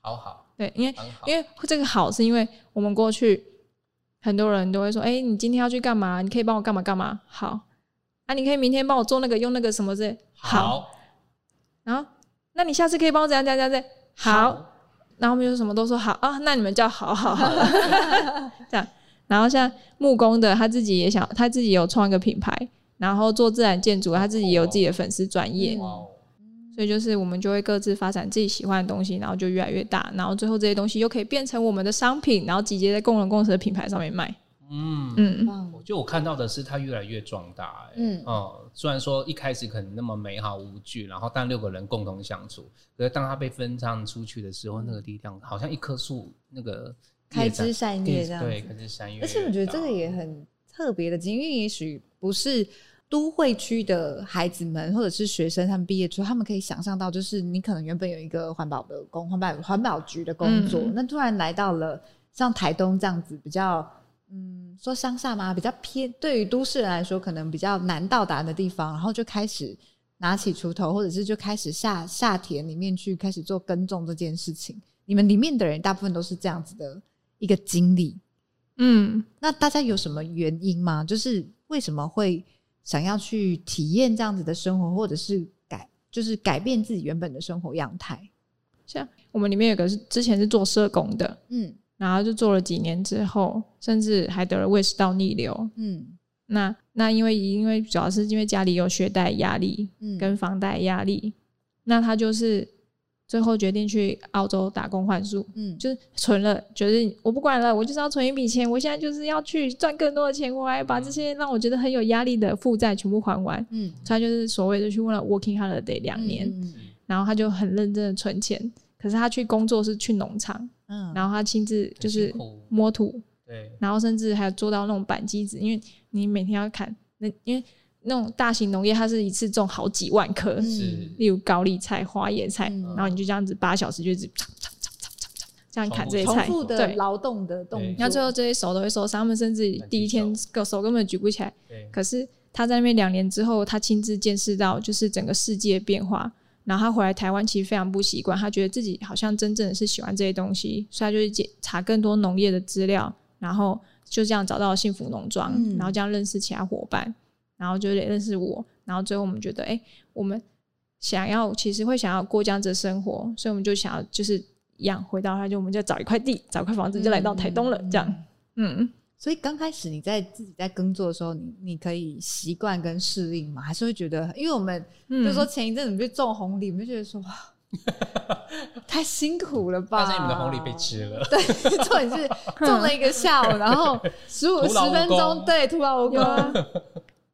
[0.00, 0.54] 好好。
[0.56, 0.94] 对，因为
[1.26, 3.42] 因为这个好是因为我们过去
[4.20, 6.22] 很多人都会说：“哎、欸，你今天要去干嘛？
[6.22, 7.58] 你可以帮我干嘛干嘛？”好，
[8.26, 10.16] 啊，你可以明天帮我做那个，用那个什么之类。
[10.34, 10.90] 好，好
[11.82, 12.08] 然后，
[12.52, 13.90] 那你下次可以帮我怎样怎样怎样？
[14.14, 14.71] 好，好
[15.22, 17.64] 然后我们就什么都说好啊，那你们叫好好好了，
[18.68, 18.84] 这样。
[19.28, 22.52] 然后像木工的，他自己也想，他自己有创一个品牌，
[22.98, 25.76] 然后做自然建筑，他自己也有自己的粉丝专业。
[25.78, 26.08] 哦
[26.74, 34.34] 所以就是我们就会各自发展自己喜欢的东西，然后就越来越大，然后最后这些东西又可以变成我们的商品，然后集结在共荣共识的品牌上面卖。
[34.72, 37.90] 嗯嗯，就我看到的是它越来越壮大。
[37.96, 46.94] 嗯哦、嗯，虽然说一开始可能那么美好无惧，然后但六个人共同相处，可是当它被分散出去的时候，那个力量好像一棵树那个
[47.28, 48.42] 开枝散叶这样。
[48.42, 49.20] 对，开枝散叶。
[49.20, 52.66] 而且我觉得这个也很特别的经历，因为也许不是。
[53.12, 62.00] 都会区的孩子们或者是学生，他们毕业之后，他们可以想象到，就是你可能原本有一个环保的工环保环保局的工作，嗯、那突然来到了
[62.32, 63.86] 像台东这样子比较，
[64.32, 69.76] 嗯，说乡下嘛，比较偏，对于都市人来说可能比较难到达的地方，然后就开始
[70.16, 74.80] 拿起锄头，或者是就开始下下田里面去开始做耕种这件事情。
[75.04, 77.00] 你们里面的人大部分都是这样子的
[77.38, 78.18] 一个经历，
[78.78, 81.04] 嗯，那大家有什么原因吗？
[81.04, 82.44] 就是为什么会？
[82.84, 88.20] 想要去体验这样子的生活，或者是改，就是改变自己原本的生活样态。
[88.88, 96.04] 像我们里面有个是之前是做社工的，嗯，然后就做了几年之后，甚至还得了胃食道逆流，嗯，
[96.46, 101.32] 那那因为因为主要是因为家里有学贷压力，嗯，跟房贷压力，
[101.84, 102.66] 那他就是。
[103.28, 116.74] 最后决定去澳洲打工换宿，嗯，就是存了，觉得我不管了，我就是要存一笔钱，我现在就是要去赚更多的钱，我来把这些让我觉得很有压力的负债全部还完，嗯，他就是所谓的去问了 working holiday 两年，嗯，
[117.06, 122.34] 然后他就很认真的存钱，可是他去工作是去农场，嗯，然后他亲自就是
[122.68, 127.64] 摸土，对，然后甚至还有做到那种板机子，因为你每天要砍，那因为。
[128.04, 130.54] 那种大型农业，它是一次种好几万棵，
[131.18, 140.82] 例如高丽菜、花椰菜，然后你就这样子八小时就一直嚓嚓嚓嚓嚓嚓这样砍这些菜，重复的劳动的动作，然后最后这些手都会受伤，他们甚至第一天手。
[140.82, 141.54] 根本举不起来。
[141.92, 146.32] 可是他在那边两年之后，他亲自见识到就是整个世界变化，
[146.64, 157.14] 然后他回来台湾其实非常不习惯，他觉得自己好像真正的是喜欢这些东西，所以他就去查更多农业的资料，然后就这样找到了幸福农庄，然后这样认识其他伙伴。
[157.58, 159.80] 然后就得认识我，然后最后我们觉得，哎，
[160.12, 160.42] 我们
[160.98, 164.36] 想要其实会想要过这样子的生活，所以我们就想要就是
[164.78, 167.78] 一样回到他，就我们就找一块地，找一块房子，就来到台东了。
[167.80, 168.14] 嗯、这样，
[168.56, 168.90] 嗯，
[169.22, 173.62] 所以刚开始你在自己在耕作的时候，你你可以习惯跟适应吗？
[173.62, 177.28] 还是会觉得，因为我们就是说前一阵子去种红藜，我们就觉得说哇，
[178.84, 180.04] 太辛苦了吧？
[180.04, 181.24] 发现你们的红藜被吃了。
[181.30, 181.40] 对，
[181.86, 182.28] 重点是
[182.66, 186.18] 种了一个下午， 然后十五十分钟，对，徒劳无功。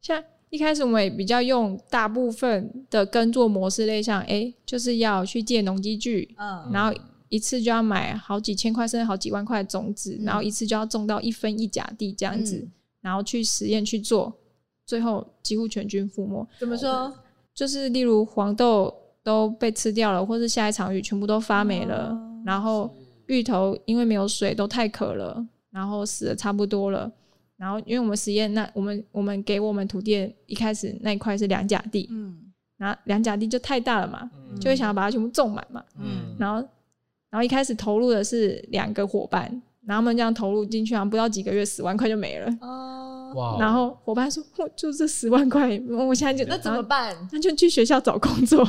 [0.03, 6.95] 像一开始我们也比较用大部分的耕作模式类，像哎，就是要去借农机具，嗯，然后
[7.29, 14.33] 一次就要买好几千块甚至好几万块的种子，嗯、然后一次就要种到一分一甲地这样子，嗯、然后去实验去做，
[14.87, 16.47] 最后几乎全军覆没。
[16.59, 17.13] 怎么说？
[17.55, 22.95] 就是例如黄豆都被吃掉了，或是下一场雨全部都发霉了，哦、然后
[23.27, 27.11] 芋头因为没有水都太渴了，然后死的差不多了。
[27.57, 32.39] 然后，因为我们实验，那我们我们给我们土地一开始那一块是两甲地，嗯，
[32.77, 36.65] 然后两甲地就太大了嘛，嗯、就会想要把它全部种满嘛，嗯，然后
[37.31, 39.43] 然后一开始投入的是两个伙伴，
[39.85, 43.57] 然后他们这样投入进去，好像不到几个月，十万块就没了，哦， 哇！
[43.61, 47.15] 然后伙伴说，我就这十万块，我现在就那怎么办？
[47.33, 48.63] 那就去学校找工作，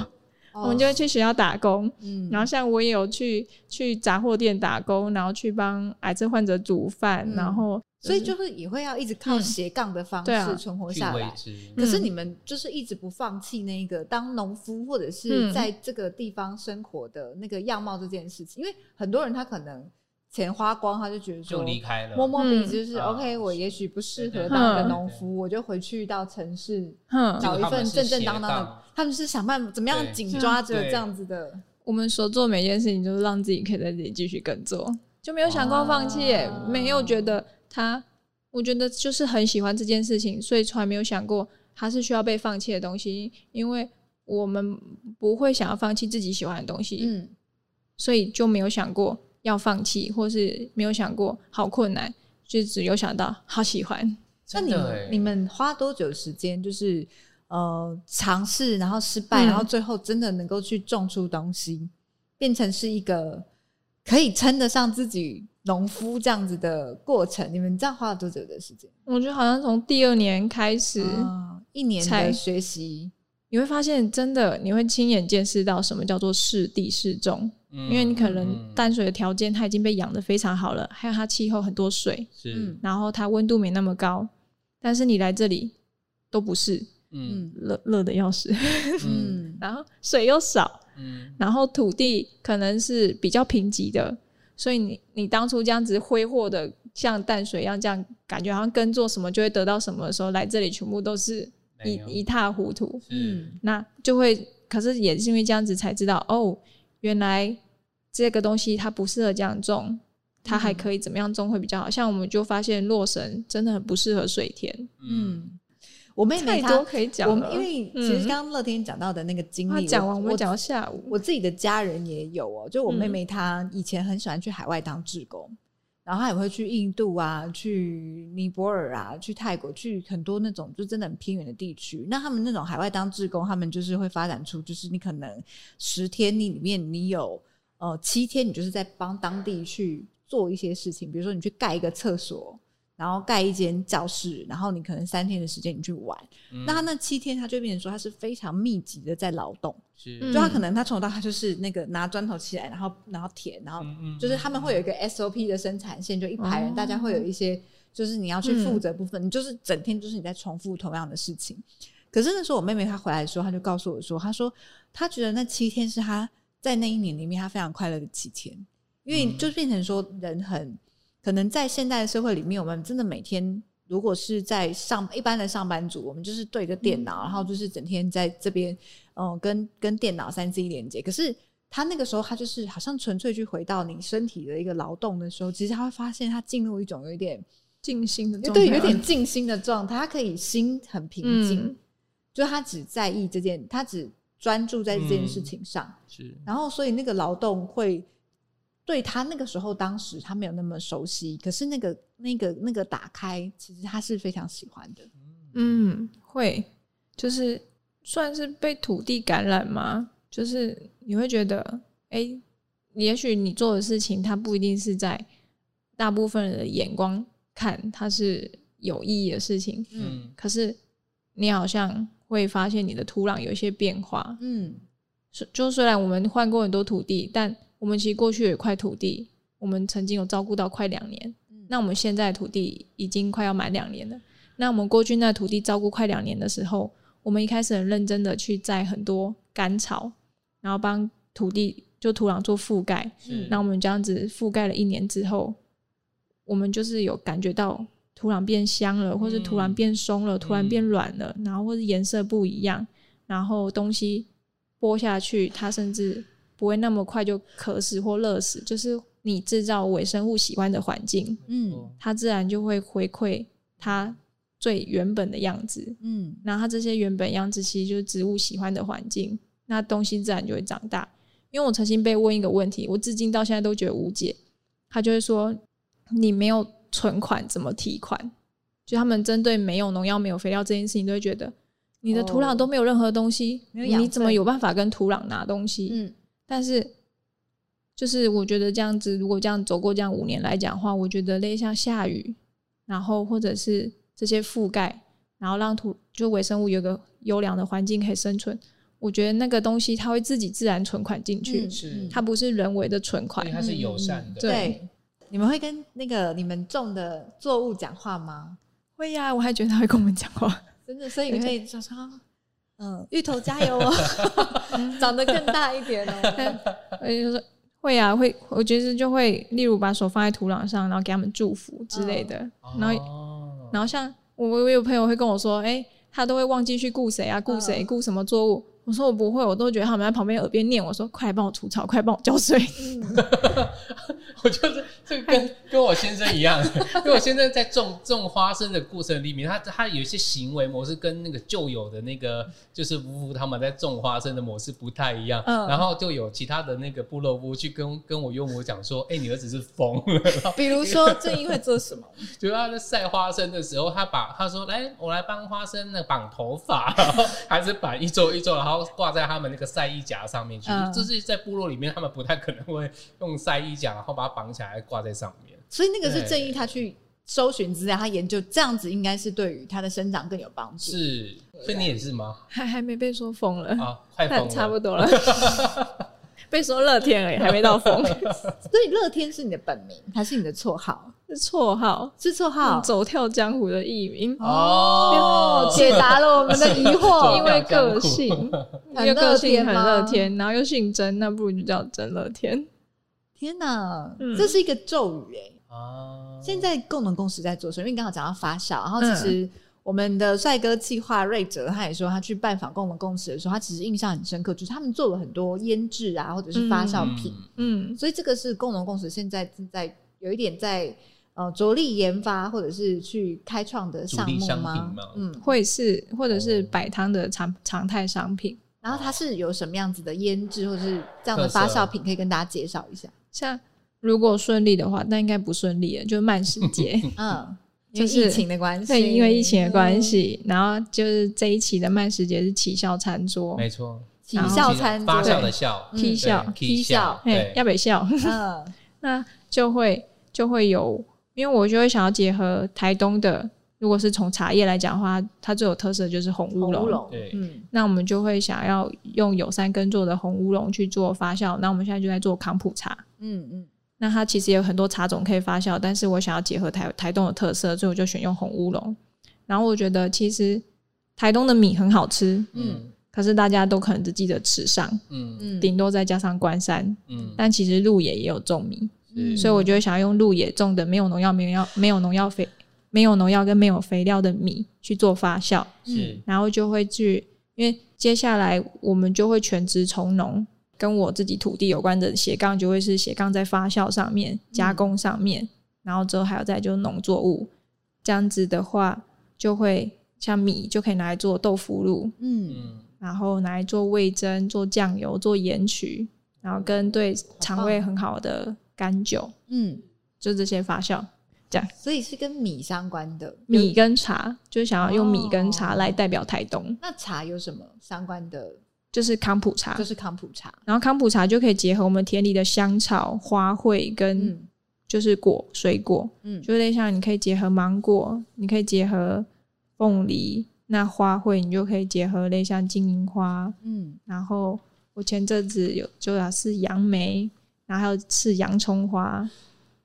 [0.54, 7.82] 哦、我们就会去学校打工，嗯，然后像我也有去去杂货店打工，然后去帮癌症患者煮饭，嗯、然后。
[8.02, 11.34] 所以就是也会要一直靠斜杠的方式存活下来。
[11.76, 19.86] 可是你们就是一直不放弃那个当农夫或者是在这个地方生活的那个样貌这件事情，因为很多人他可能
[20.32, 26.96] 钱花光，他就觉得说就离开了，摸摸鼻子就是 OK，我也许不适合当个农夫，我就回去到城市
[27.42, 28.78] 找一份正正当当的。
[28.96, 31.54] 他们是想办法怎么样紧抓着这样子的。
[31.84, 34.90] 我们所做每件事情就是让自己可以在这里继续耕作，
[35.22, 36.34] 就没有想过放弃，
[36.70, 37.46] 没有觉得。
[37.70, 38.04] 他，
[38.52, 43.88] 我觉得就是很喜欢这件事情，所以从来没有想过他是需要被放弃的东西，因为
[44.26, 44.76] 我们
[45.20, 47.30] 不会想要放弃自己喜欢的东西，嗯，
[47.96, 52.14] 所以就没有想过要放弃，或是没有想过好困难，
[52.46, 54.18] 就只有想到好喜欢。
[54.52, 56.62] 那你们你们花多久时间？
[56.62, 57.08] 就是
[57.50, 61.88] 呃尝试，然后失败，嗯、然后最后真的能够去种出东西，
[62.38, 63.44] 变成是一个
[64.04, 65.46] 可以称得上自己。
[65.70, 68.90] 农夫这样子的过程，你们这样花了多久的时间？
[69.06, 73.12] 我觉得好像从第二年开始，哦、一年才学习，
[73.50, 84.28] 你会发现真的你会亲眼见识到什么叫做适地适种，嗯、因为你可能淡水的条件它已经被养的非常好了，还有它气候很多水，是，然后它温度没那么高，
[84.82, 85.72] 但是你来这里
[86.32, 88.52] 都不是，嗯，热热的要死，
[89.06, 94.18] 嗯， 然后水又少，嗯，然后土地可能是比较贫瘠的。
[94.60, 101.50] 所以你你当初这样子挥霍的像淡水一样，这样感觉好像耕作什么就会得到什么的时候，来这里全部都是
[101.86, 103.02] 一一塌糊涂。
[103.10, 104.36] 嗯，那就会，
[104.68, 106.58] 可是也是因为这样子才知道，哦，
[107.00, 107.56] 原来
[108.12, 109.98] 这个东西它不适合这样种，
[110.44, 111.90] 它还可以怎么样种会比较好。
[111.90, 114.90] 像我们就发现洛神真的很不适合水田。
[115.10, 115.58] 嗯。
[116.20, 122.68] 我妹妹她可以讲，我们因为其实刚刚乐天讲到的那个经历，讲完我们讲到下午，我自己的家人也有哦。
[122.68, 125.50] 就我妹妹她以前很喜欢去海外当志工，
[126.04, 132.06] 然后她也会去印度啊、去尼泊尔啊、去泰国、去很多那种就真的很偏远的地区。
[132.10, 135.42] 那他们那种海外当志工，他们就是会发展出，就是你可能
[135.78, 137.42] 十天你里面你有
[137.78, 142.60] 呃七天，你就是在帮当地去做一些事情，比如说你去盖一个厕所。
[143.00, 146.20] 然后盖一间教室，然后你可能三天的时间你去玩，
[146.52, 150.20] 嗯、那他那七天他就变成说他是非常密集的在劳动，是。
[150.34, 153.86] 就他可能他从头到他就是那个拿砖头起来，然后然后填，然后
[154.20, 157.62] 就是他们会有一个 SOP 的生产线，就一排人，嗯、大家会有一些
[157.94, 161.58] 就是你要去负责部分，嗯、你就是整天就是你在重复同样的事情。
[162.12, 164.54] 可是那时候我妹妹她回来的时候，她就告诉我说，她说
[164.92, 168.54] 她觉得那七天是她在那一年里面她非常快乐的七天，
[169.06, 170.78] 因为就变成说人很。
[171.22, 178.74] 可能在现代的社会里面，我们真的每天如果是在上一般的上班族，我们就是对着电脑，嗯、然后就是整天在这边，
[179.16, 181.02] 嗯、呃，跟跟电脑三 C 连接。
[181.02, 181.36] 可是
[181.70, 187.44] 他那个时候，他就是好像纯粹去回到你身体的一个劳动的时候，其实他会发现他进入一种有一点
[187.82, 191.76] 静心的状态，对，有点静心的状态，他可以心很平静，嗯、
[192.34, 198.02] 就他只在意这件，他只专注在这件事情上，嗯、是，然后所以那个劳动会。
[198.90, 205.08] 对他那个时候，当时他没有那么熟悉，可是那个、那个、那个打开，其实他是非常喜欢的。
[205.54, 206.64] 嗯，会，
[207.16, 207.62] 就是
[208.02, 210.10] 算是被土地感染吗？
[210.32, 211.62] 就是你会觉得，
[212.10, 212.42] 哎、欸，
[212.96, 215.24] 也许你做的事情，它不一定是在
[215.96, 217.24] 大部分人的眼光
[217.54, 219.86] 看它是有意义的事情。
[219.92, 220.76] 嗯，可是
[221.36, 224.36] 你好像会发现你的土壤有一些变化。
[224.42, 224.74] 嗯，
[225.54, 231.34] 就虽然我们换过很多土地，但我们其实过去有一块土地，我们曾经有照顾到快两年。
[231.50, 234.20] 嗯、那我们现在土地已经快要满两年了。
[234.58, 236.92] 那我们过去那土地照顾快两年的时候，
[237.24, 240.12] 我们一开始很认真的去摘很多干草，
[240.60, 243.10] 然后帮土地就土壤做覆盖。
[243.18, 245.54] 是那我们这样子覆盖了一年之后，
[246.44, 252.86] 我们就是有感觉到土壤变香了，或是土壤变松了，突然变软了，然后或是颜色不一样，
[253.26, 254.28] 然后东西
[254.78, 256.26] 播下去，它甚至。
[256.60, 263.46] 不会那么快就渴死或热死，就是你制造微生物喜欢的环境，嗯，它自然就会回馈
[263.78, 264.14] 它
[264.60, 271.08] 最原本的样子，嗯，然后它这些原本样子其实就是植物喜欢的环境，那东西自然就会长大。
[271.52, 274.36] 因为我曾经被问一个问题，我至今到现在都觉得无解，
[274.90, 275.56] 他就会说
[276.12, 278.32] 你没有存款怎么提款？
[278.86, 281.52] 就他们针对没有农药、没有肥料这件事情，都会觉得
[282.02, 285.90] 你的土壤都没有任何东西，哦、你怎么有办法跟土壤拿东西？
[285.92, 286.14] 嗯。
[286.50, 286.96] 但是，
[287.96, 292.36] 就是我觉得这样子，如果这样走过这样五年来讲的话，我觉得类似像下雨，
[292.88, 295.04] 然后或者是这些覆盖，
[295.38, 298.58] 然后让土就微生物有个优良的环境可以生存。
[298.98, 304.42] 我觉得那个东西它会自己自然存款进去，嗯、它不是人为的存款，它是友善的。
[304.42, 304.90] 对，对，
[305.30, 308.58] 你们会跟那个你们种的作物讲话吗？
[308.96, 311.08] 会呀，我还觉得他会跟我们讲话，真的。
[311.08, 311.96] 所以你会说说。
[312.80, 313.94] 嗯，芋头加油哦，
[315.00, 316.14] 长得更大一点哦。
[317.02, 317.42] 我就说
[317.82, 322.38] 会啊，会，我觉得就会，例如把手放在土壤上，然后给他们祝福之类的。
[322.62, 323.04] 哦、然后，
[323.72, 328.64] 然后像我，我有朋友会跟我说，哎、欸，他都会忘记去顾谁啊，顾谁，顾什么作物。
[328.90, 332.58] 我说我不会，我都觉得他们在旁边耳边念我说：“快来帮我除草，快来帮我浇水。
[332.80, 333.16] 嗯
[334.42, 336.60] ”我就是这个跟跟我先生一样，
[337.04, 345.44] 跟我先生在种种花生的过程里面，他他有一些行为模式跟那个旧有的那个就是夫妇他们在种花生的模式不太一样。
[345.46, 350.04] 嗯、然后就有其他的那个部落夫去跟跟我岳母讲说：“哎、欸，你儿子是疯了。”
[350.58, 352.08] 比如说正义会做什么？
[352.40, 356.96] 就是他在晒花生的时候，他把他说：“来，我来帮花生那绑头发，
[357.48, 365.58] 还是绑一周一周，然后。”挂在他们那个晒衣夹上面去，这、嗯、是在部落里面，他们不太可能会用晒衣夹，然后把它绑起来挂在上面。
[365.70, 370.92] 所以那个是正义他去搜寻资料，他研究这样子应该是对于他的生长更有帮助。
[370.92, 372.38] 是，所以你也是吗？
[372.48, 375.08] 还还没被说疯了啊，快疯了， 差不多了。
[376.50, 378.04] 被说乐天而已，还没到疯。
[378.04, 381.12] 所以乐天是你的本名还是你的绰号？
[381.30, 382.82] 是绰号，是绰号。
[382.82, 387.38] 走跳江湖的艺名哦，解答了我们的疑惑。
[387.38, 388.52] 因为个性，
[388.98, 392.66] 因为个性很乐天，然后又姓曾，那不如就叫曾乐天。
[393.38, 395.76] 天哪，这是一个咒语哎！
[395.76, 397.88] 啊，现在共同共识在做什么？
[397.88, 399.50] 因为刚好讲到发酵，然后其实。
[399.82, 410.96] 我们的帅哥计划瑞哲，他也说，他去拜访共同共识的时候，他其实印象很深刻，就是他们做了很多腌制啊，或者是发酵品，嗯，嗯，所以这个是共同共识现在正在有一点在
[411.40, 414.94] 呃着力研发，或者是去开创的项目吗？
[415.16, 418.58] 嗯，会是或者是摆摊的常常态商品。
[418.82, 423.08] 然后它是有什么样子的腌制或者是这样的发酵品，可以跟大家介绍一下。
[423.32, 423.60] 像
[424.00, 427.58] 如果顺利的话，那应该不顺利了，就是慢食节， 嗯。
[427.92, 441.04] 就是疫情的关系，对，因为疫情的关系，嗯、然后就是这一期的慢食节是起笑餐桌，没错，起笑餐桌，发笑的笑，起笑，起笑，对，要不笑， 嗯，那就会就会有，
[441.40, 453.66] 因为我就会想要结合台东的，如果是从茶叶来讲的话，它最有特色的就是红乌龙，对，嗯，那我们就会想要用有山耕作的红乌龙去做发酵，那我们现在就在做康普茶，嗯嗯。
[454.02, 458.94] 那它其实有很多茶种可以发酵，但是我想要结合台台东的特色，所以我就选用红乌龙。
[459.46, 460.62] 然后我觉得其实
[461.16, 462.82] 台东的米很好吃，嗯，
[463.12, 472.48] 可是大家都可能只记得池上，嗯嗯，顶多再加上关山，嗯，但其实鹿野也有种米，嗯，所以我就会想要用鹿野种的没有农药、没有药、没有农药肥、
[472.90, 480.46] 没有农药跟没有肥料的米去做发酵，嗯，然后就会去，因为接下来我们就会全职从农。
[480.78, 485.50] 跟我自己土地有关的斜杠，就会是斜杠在发酵上面、加工上面，嗯、
[485.84, 487.50] 然后之后还有再就是农作物，
[488.02, 489.04] 这样子的话，
[489.38, 489.92] 就会
[490.22, 496.08] 像米就可以拿来做豆腐乳，嗯，然后拿来做味噌、做酱油、做盐曲，
[496.40, 499.78] 然后跟对肠胃很好的甘酒，嗯，
[500.18, 501.06] 就这些发酵，
[501.50, 506.64] 这样，所以是跟米相关的，米跟茶，就是想要用米跟茶来代表台东。
[506.64, 508.50] 哦、那茶有什么相关的？
[508.90, 514.40] 就是康普茶，就是康普茶，然后康普茶就可以结合我们田里的香草、花卉跟
[514.88, 519.24] 就是果水果，嗯，就类似像你可以结合芒果，你可以结合
[519.78, 524.60] 凤梨，那花卉你就可以结合类像金银花，嗯，然后
[524.96, 527.30] 我前阵子有就要是杨梅，
[527.70, 529.30] 然后还有吃洋葱花，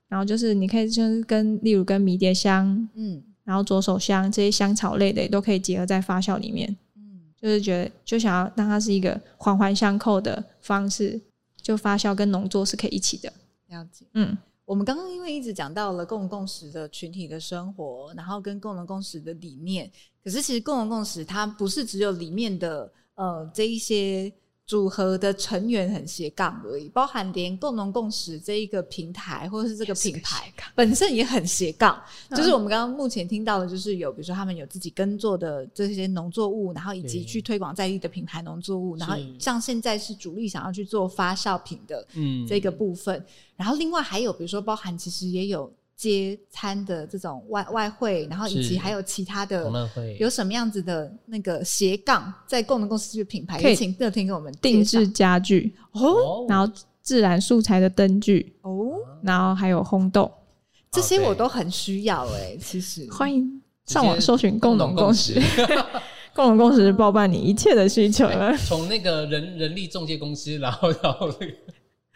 [0.07, 2.65] 然后就是你可以就是跟例如跟迷迭香，
[2.95, 6.75] 嗯，然后左手香这些香草类的也都可以结合在发酵里面。
[6.95, 11.21] 嗯就是觉得，就想要让它是一个环环相扣的方式，
[11.61, 13.31] 就发酵跟农作是可以一起的。
[13.67, 19.91] 了解，嗯，我们刚刚因为一直讲到了共农共识的群体的生活，然后跟共同共识的理念，
[20.23, 24.33] 可是其实共同共识它不是只有里面的呃这一些。
[24.67, 32.01] 组合的成员很斜杠而已，包含连共农共识这一个平台或者是这个品牌本身也很斜杠。
[32.31, 42.07] 就是我们刚刚目前听到的，就是有比如说他们有自己耕作的这些农作物，然后以及去推广在地的品牌农作物，然后像现在是主力想要去做发酵品的
[42.47, 43.23] 这个部分，
[43.55, 45.71] 然后另外还有比如说包含其实也有。
[45.95, 49.71] 接餐的这种外外汇，然后以及还有其他的，
[50.19, 55.73] 有什么样子的那个斜杠，在共农共识品牌，可以请乐天给我们定制家具。
[55.93, 56.71] 哦，然后
[57.01, 58.57] 自然素材的灯具。
[58.61, 60.29] 哦，然后还有烘豆，
[60.91, 62.57] 这些我都很需要哎。
[62.59, 63.09] 其实。
[63.09, 65.41] 欢迎上网搜寻共同共识，
[66.33, 68.27] 共同共识包办你一切的需求。
[68.67, 71.53] 从那个人人力中介公司，然后然后那个。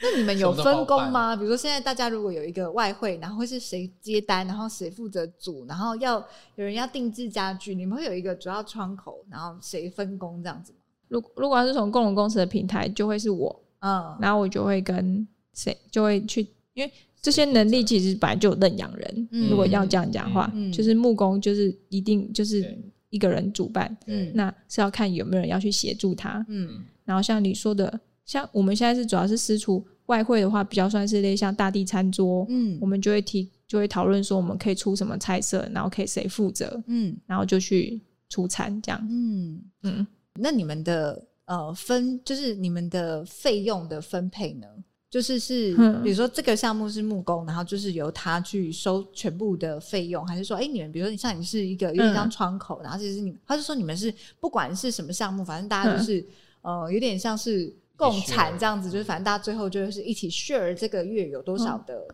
[0.02, 1.36] 那你们有分工吗？
[1.36, 6.18] 比如说现在大家如果有一个外汇，然后会是谁接单，然后谁负责组，然后要
[6.56, 10.78] 有人要定制家具，你们会有一个主要窗口，然后谁分工这样子吗？
[11.10, 16.90] 如果如果是从共同公司的平台，就会是我，嗯，然后我就会跟谁就会去，因为
[17.22, 19.28] 这些能力其实本来就有认养人。
[19.32, 22.78] 嗯，如果要这样讲的话，嗯，就是木工就是一定就是
[23.10, 28.00] 一个人主办，嗯，那是要看有没有人要去协助他，嗯，然后像你说的。
[28.30, 38.00] 像我们现在是主要是私厨外汇的话，比较算是类像大地餐桌，嗯，我们就会提就会讨论说我们可以出什么菜色，然后可以谁负责，嗯，然后就去
[38.30, 40.08] 出餐这样，嗯嗯。
[40.36, 44.68] 那你们的呃分就是你们的费用的分配呢？
[45.10, 56.20] 就是是比如说这个项目是木工，然后就是由他去收全部的费用，还是说哎、欸、你们比如说你像你是一个有点像窗口，嗯、然后其实你他就说你们是不管是什么项目，反正大家就是、
[56.62, 57.76] 嗯、呃有点像是。
[58.00, 62.08] 共产这样子，就是反正大家最后就是一起 share 这个月有多少的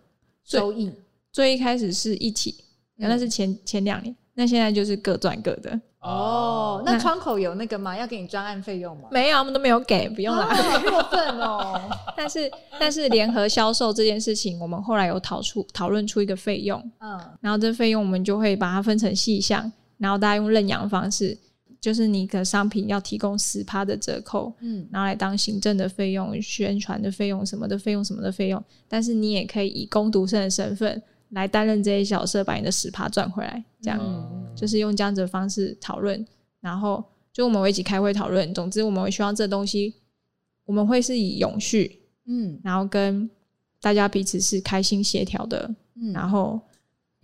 [0.44, 0.92] 收益。
[1.32, 2.66] 最一开始是一起，
[2.96, 5.80] 那是前前两年，那现在就是各赚各的。
[6.00, 7.98] 哦，那窗口有那个吗？
[7.98, 9.10] 要给你专案费用吗？
[9.12, 10.46] 没有，我们都没有给，不用了。
[10.46, 11.82] 好过分哦！
[12.16, 21.36] 但是但是联合销售这件事情，我们后来有讨出讨论出一个费用，嗯，然后这费用我们就会把它分成细项，然后大家用认养方式，
[21.80, 31.02] 就是你的商品要提供十趴的折扣，嗯，拿来当行政的费用、宣传的费用什么的费用什么的费用，但是你也可以以工读生的身份。
[31.30, 36.26] 来担任这些角色，把你的十趴赚回来，这样、嗯、就是用这样子的方式讨论，
[36.62, 37.04] 然后
[37.34, 38.54] 就我们会一起开会讨论。
[38.54, 39.96] 总之，我们会希望这东西
[40.66, 43.30] 我们会是以永续，嗯，然后跟
[43.82, 46.62] 大家彼此是开心协调的，嗯，然后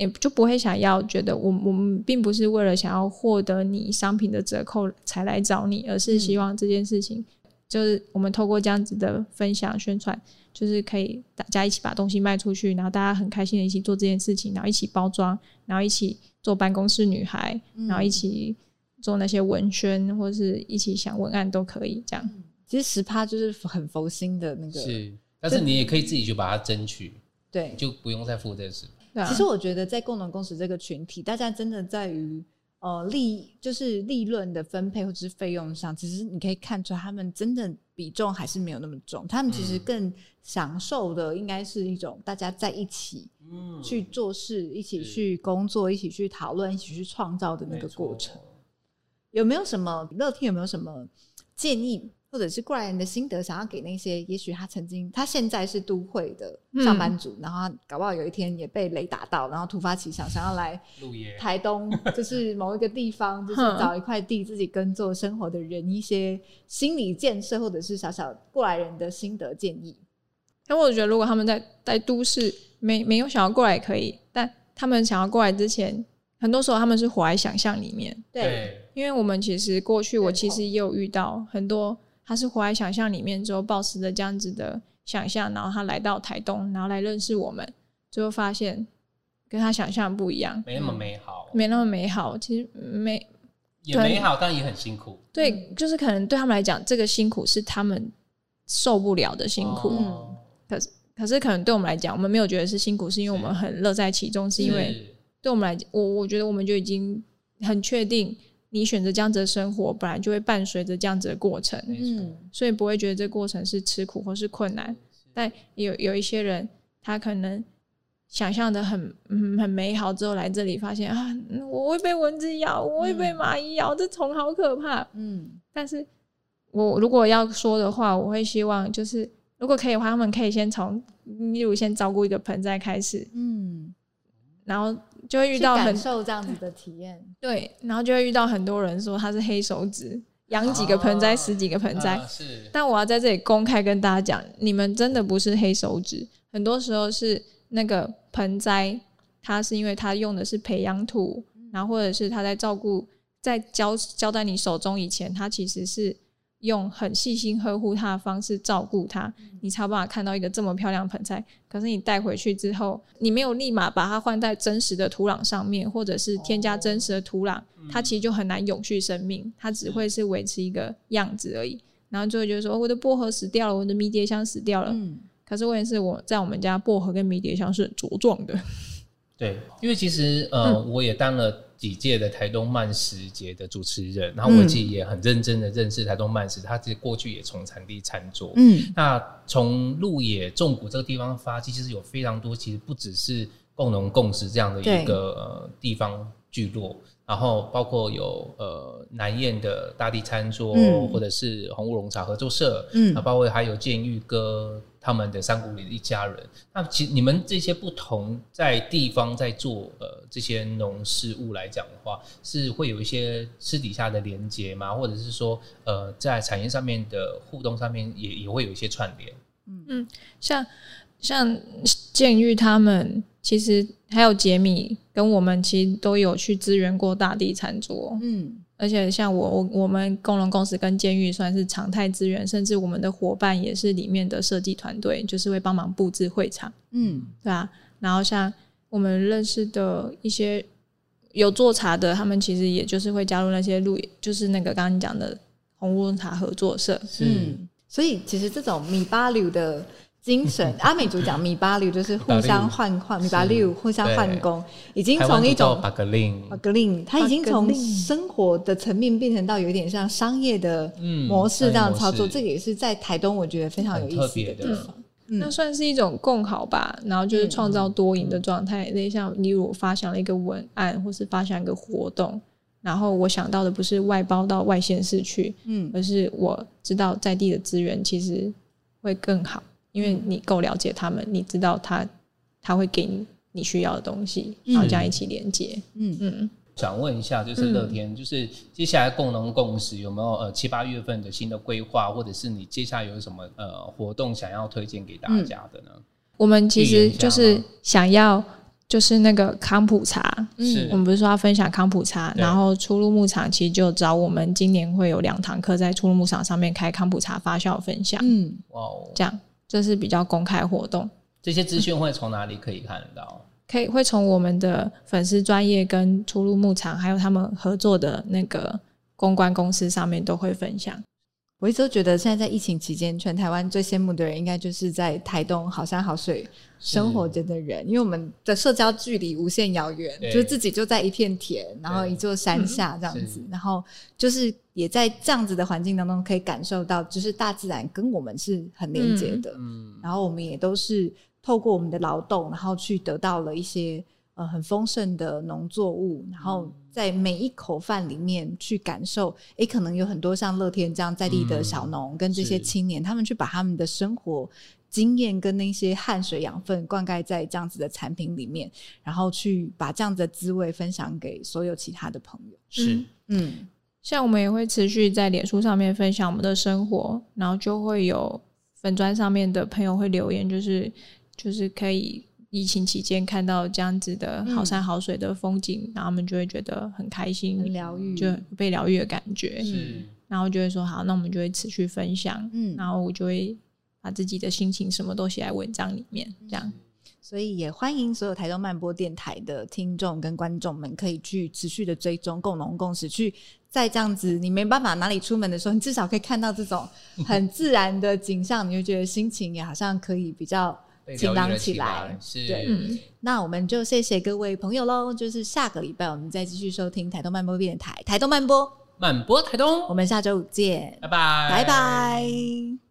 [0.01, 7.23] 也就不会想要觉得我我们并不是为了想要获得你商品的折扣才来找你，而是希望这件事情。
[7.69, 10.19] 就是我们透过这样子的分享宣传，
[10.51, 18.53] 就是可以大家一起把东西卖出去，然后大家很开心的一起做这件事情，然后一起包装，然后一起做办公室女孩，嗯、然后一起
[19.01, 22.29] 做那些文宣，或者是一起想文案都可以这样。
[22.67, 27.13] 其实十趴就是很佛心的那个，是，但是你也可以自己去把它争取，
[27.49, 28.71] 对，就不用再付这个
[29.27, 32.43] 其实我觉得在共同共识这个群体，大家真的在于。
[32.83, 39.27] 呃，利就是利润的分配或者是费用上，其实你可以看出，他们真的比重还是没有那么重。
[39.27, 43.29] 他们其实更享受的应该是一种大家在一起
[43.83, 48.41] 去做事，嗯、一起去工作，一起去讨论，一起去创造的那个过程。
[49.29, 51.07] 有没有什么乐天有没有什么
[51.55, 52.09] 建议？
[52.31, 60.79] 或者是过来人的心得，想要给那些也许他曾经他现在是都会的上班族，嗯、然后搞不好有一天也被雷打到，然后突发奇想想要来
[61.37, 69.97] 台东，就是某一个地方， 就是找一块地自己耕作生活的人，一些心理建设，或者是小小过来人的心得建议。
[70.69, 76.05] 因为我觉得，如果他们在在都市没没有想要过来可以，但他们想要过来之前，
[76.39, 78.23] 很多时候他们是活在想象里面。
[78.31, 81.97] 对，因为我们其实过去我其实也有遇到很多。
[82.31, 87.73] 他是活在想象里面之后，抱持着这样子的想象，然后他来到台东，然后来认识我们，
[88.09, 88.87] 最后发现
[89.49, 92.37] 跟他想象不一样，没那么美好，没那么美好。
[92.37, 93.27] 其实没
[93.83, 95.19] 也美好，但也很辛苦。
[95.33, 98.09] 对，就是可能对他们来讲，这个辛苦是他们
[98.65, 99.89] 受不了的辛苦。
[99.89, 100.37] 哦、
[100.69, 105.05] 可是，可是可能对我们来讲，我们没有觉得是辛苦，是因为我们很乐在其中，是，是因为
[105.41, 107.21] 对我们来讲，我我觉得我们就已经
[107.59, 108.37] 很确定。
[108.73, 114.95] 你选择这样子的生活，本来就会伴随着这样子的过程，嗯，所以不会觉得这个过程是吃苦或是困难。
[115.33, 116.67] 但有有一些人，
[117.01, 117.61] 他可能
[118.29, 121.37] 想象的很嗯很美好，之后来这里发现啊，
[121.69, 125.51] 我会被蚊子咬，我会被蚂蚁咬，嗯、这虫好可怕，嗯。
[125.73, 126.07] 但是
[126.71, 133.93] 我如果要说的话，我会希望就是，如果可以的话，他们可以先从例如先照顾一个盆栽开始，嗯，
[134.63, 134.97] 然后。
[135.31, 142.17] 就会遇到很感受这样子的体验， 对，然后就会遇到很多人说他是黑手指，养几个盆栽，十几个盆栽。
[142.17, 148.99] 啊、是，但我要在这里公开跟大家讲，你们真的不是黑手指，很多时候是那个盆栽，
[149.41, 153.07] 它是因为它用的是培养土，然后或者是它在照顾，
[153.41, 156.17] 在交交在你手中以前，它其实是。
[156.61, 159.31] 用很细心呵护它的方式照顾它，
[159.61, 161.43] 你才有办法看到一个这么漂亮的盆栽。
[161.67, 169.51] 可是你带回去之后，你没有立马把它换在真实的土壤上面，或者是添加真实的土壤，它其实就很难永续生命。
[169.57, 171.79] 它只会是维持一个样子而已。
[172.09, 174.95] 然后最后就是说，我的薄荷死掉了，我的迷迭香死掉了。
[175.45, 178.57] 可是问题是我在我们家薄荷跟迷迭香是很茁壮的。
[179.37, 181.70] 对，因为其实呃，我也当了。
[181.81, 188.53] 几届的台东慢食节的主持人，然后我自己也很认真的认识台东慢食，他其实过去也从产地餐桌。
[188.55, 196.95] 嗯，那从鹿野纵谷这个地方发迹，其实有非常多，其实不只是共农共食这样的一个呃地方聚落。
[197.31, 206.35] 然后包括有呃南燕的大地餐桌，嗯、或者是红乌龙茶合作社，嗯，啊，包括还有建玉哥他们的山谷里的一家人。
[206.73, 214.93] 那其实你们这些不同在地方在做呃这些农事物来讲的话，是会有一些私底下的连接吗？
[214.93, 219.33] 或者是说呃在产业上面的互动上面也也会有一些串联？
[219.67, 220.07] 嗯嗯，
[220.41, 220.65] 像
[221.21, 221.57] 像
[222.11, 223.23] 建玉他们。
[223.43, 237.67] 其实还有杰米跟我们其实都有去支援过大地餐桌，嗯，而且像我我我们共荣公司跟监狱算是常态资源，甚至我们的伙伴也是里面的设计团队，就是会帮忙布置会场，嗯，对啊。
[237.99, 238.53] 然后像
[238.89, 240.63] 我们认识的一些
[241.31, 245.35] 有做茶的，他们其实也就是会加入那些路，就是那个刚刚你讲的
[245.77, 249.83] 红乌龙茶合作社，嗯，所以其实这种米巴流的。
[250.21, 254.63] 精神， 阿美族讲米巴六就是互相换换，米巴六互相换工，
[254.93, 260.91] 已经从一种巴格令，巴格令，它已经从生活的层面变成到有点像商业的
[261.27, 262.27] 模式这样操作。
[262.27, 264.93] 这个也是在台东我觉得非常有意思的地方。
[265.33, 268.89] 那算是一种共好吧，然后就是创造多赢的状态。
[268.89, 272.39] 类似像例如我发想了一个文案，或是发想一个活动，
[272.81, 278.53] 然后我想到的不是外包到外县市去，嗯，而是我知道在地的资源其实
[279.01, 279.63] 会更好。
[279.91, 282.07] 因为你够了解他们，你知道他
[282.61, 285.81] 他会给你你需要的东西，然后这样一起连接。
[285.95, 295.91] 嗯嗯，想问一下，就是乐天，嗯、就是接下来共农共识有没有呃七八月份的新的规划，或者是你接下来有什么呃活动想要推荐给大家的呢？
[296.37, 298.43] 我们其实就是想要
[298.87, 300.23] 就是那个康普茶，
[300.57, 308.19] 嗯，我们不是说要分享康普茶，然后初鹿牧场其实就找我们今年会有两堂课在初鹿牧场上面开康普茶发酵分享。
[308.23, 309.39] 嗯，哇哦，这样。
[309.71, 311.09] 这是比较公开活动，
[311.41, 313.41] 这些资讯会从哪里可以看得到？
[313.69, 318.77] 可以会从我们的粉丝专业跟出入牧场，还有他们合作的那个
[319.15, 321.01] 公关公司上面都会分享。
[321.57, 326.45] 我一直都觉得，现在在疫情期间，全台湾最羡慕的人，应该就是在台东好山好水
[326.77, 333.81] 生活着的人，因为我们的社交距离无限遥远，就是自己就在一片田，然后一座山下这样子，然后
[334.17, 344.03] 就是也在这样子的环境当中，可以感受到，就是大自然跟我们是很连接的，嗯，然后我们也都是透过我们的劳动，然后去得到了一些
[344.35, 346.71] 呃很丰盛的农作物，然后。
[346.91, 354.49] 在每一口饭里面去感受，诶，可能有很多像乐天这样在地的小农跟这些青年，他们去把他们的生活
[354.89, 358.69] 经验跟那些汗水养分灌溉在这样子的产品里面，
[359.03, 362.57] 然后去把这样子的滋味分享给所有其他的朋友。
[362.67, 363.65] 是，嗯，
[364.01, 368.41] 像我们也会持续在脸书上面分享我们的生活，然后就会有
[368.75, 370.91] 粉砖上面的朋友会留言，就是
[371.35, 372.25] 就是可以。
[372.53, 379.63] 疫情期间看到这样子的好山好水的风景，嗯、然后我们就会觉得很开心，很疗愈，就被疗愈的感觉。
[379.63, 382.49] 是，然后就会说好，那我们就会持续分享。
[382.51, 383.57] 嗯，然后我就会
[384.01, 386.73] 把自己的心情什么都写在文章里面，这样。
[387.21, 393.33] 所以也欢迎所有台东慢播电台的听众跟观众们，可以去持续的追踪共农共识，去
[393.71, 396.87] 在这样子你没办法哪里出门的时候，你至少可以看到这种
[397.25, 400.77] 很自然的景象，你就觉得心情也好像可以比较。
[401.17, 402.65] 晴朗起来，是对。
[402.69, 405.13] 嗯，那我们就谢谢各位朋友喽。
[405.13, 409.81] 就是下个礼拜我们再继续收听台东慢播电台，台东慢播，慢播台东。
[409.89, 412.81] 我们下周五见，拜拜，拜拜。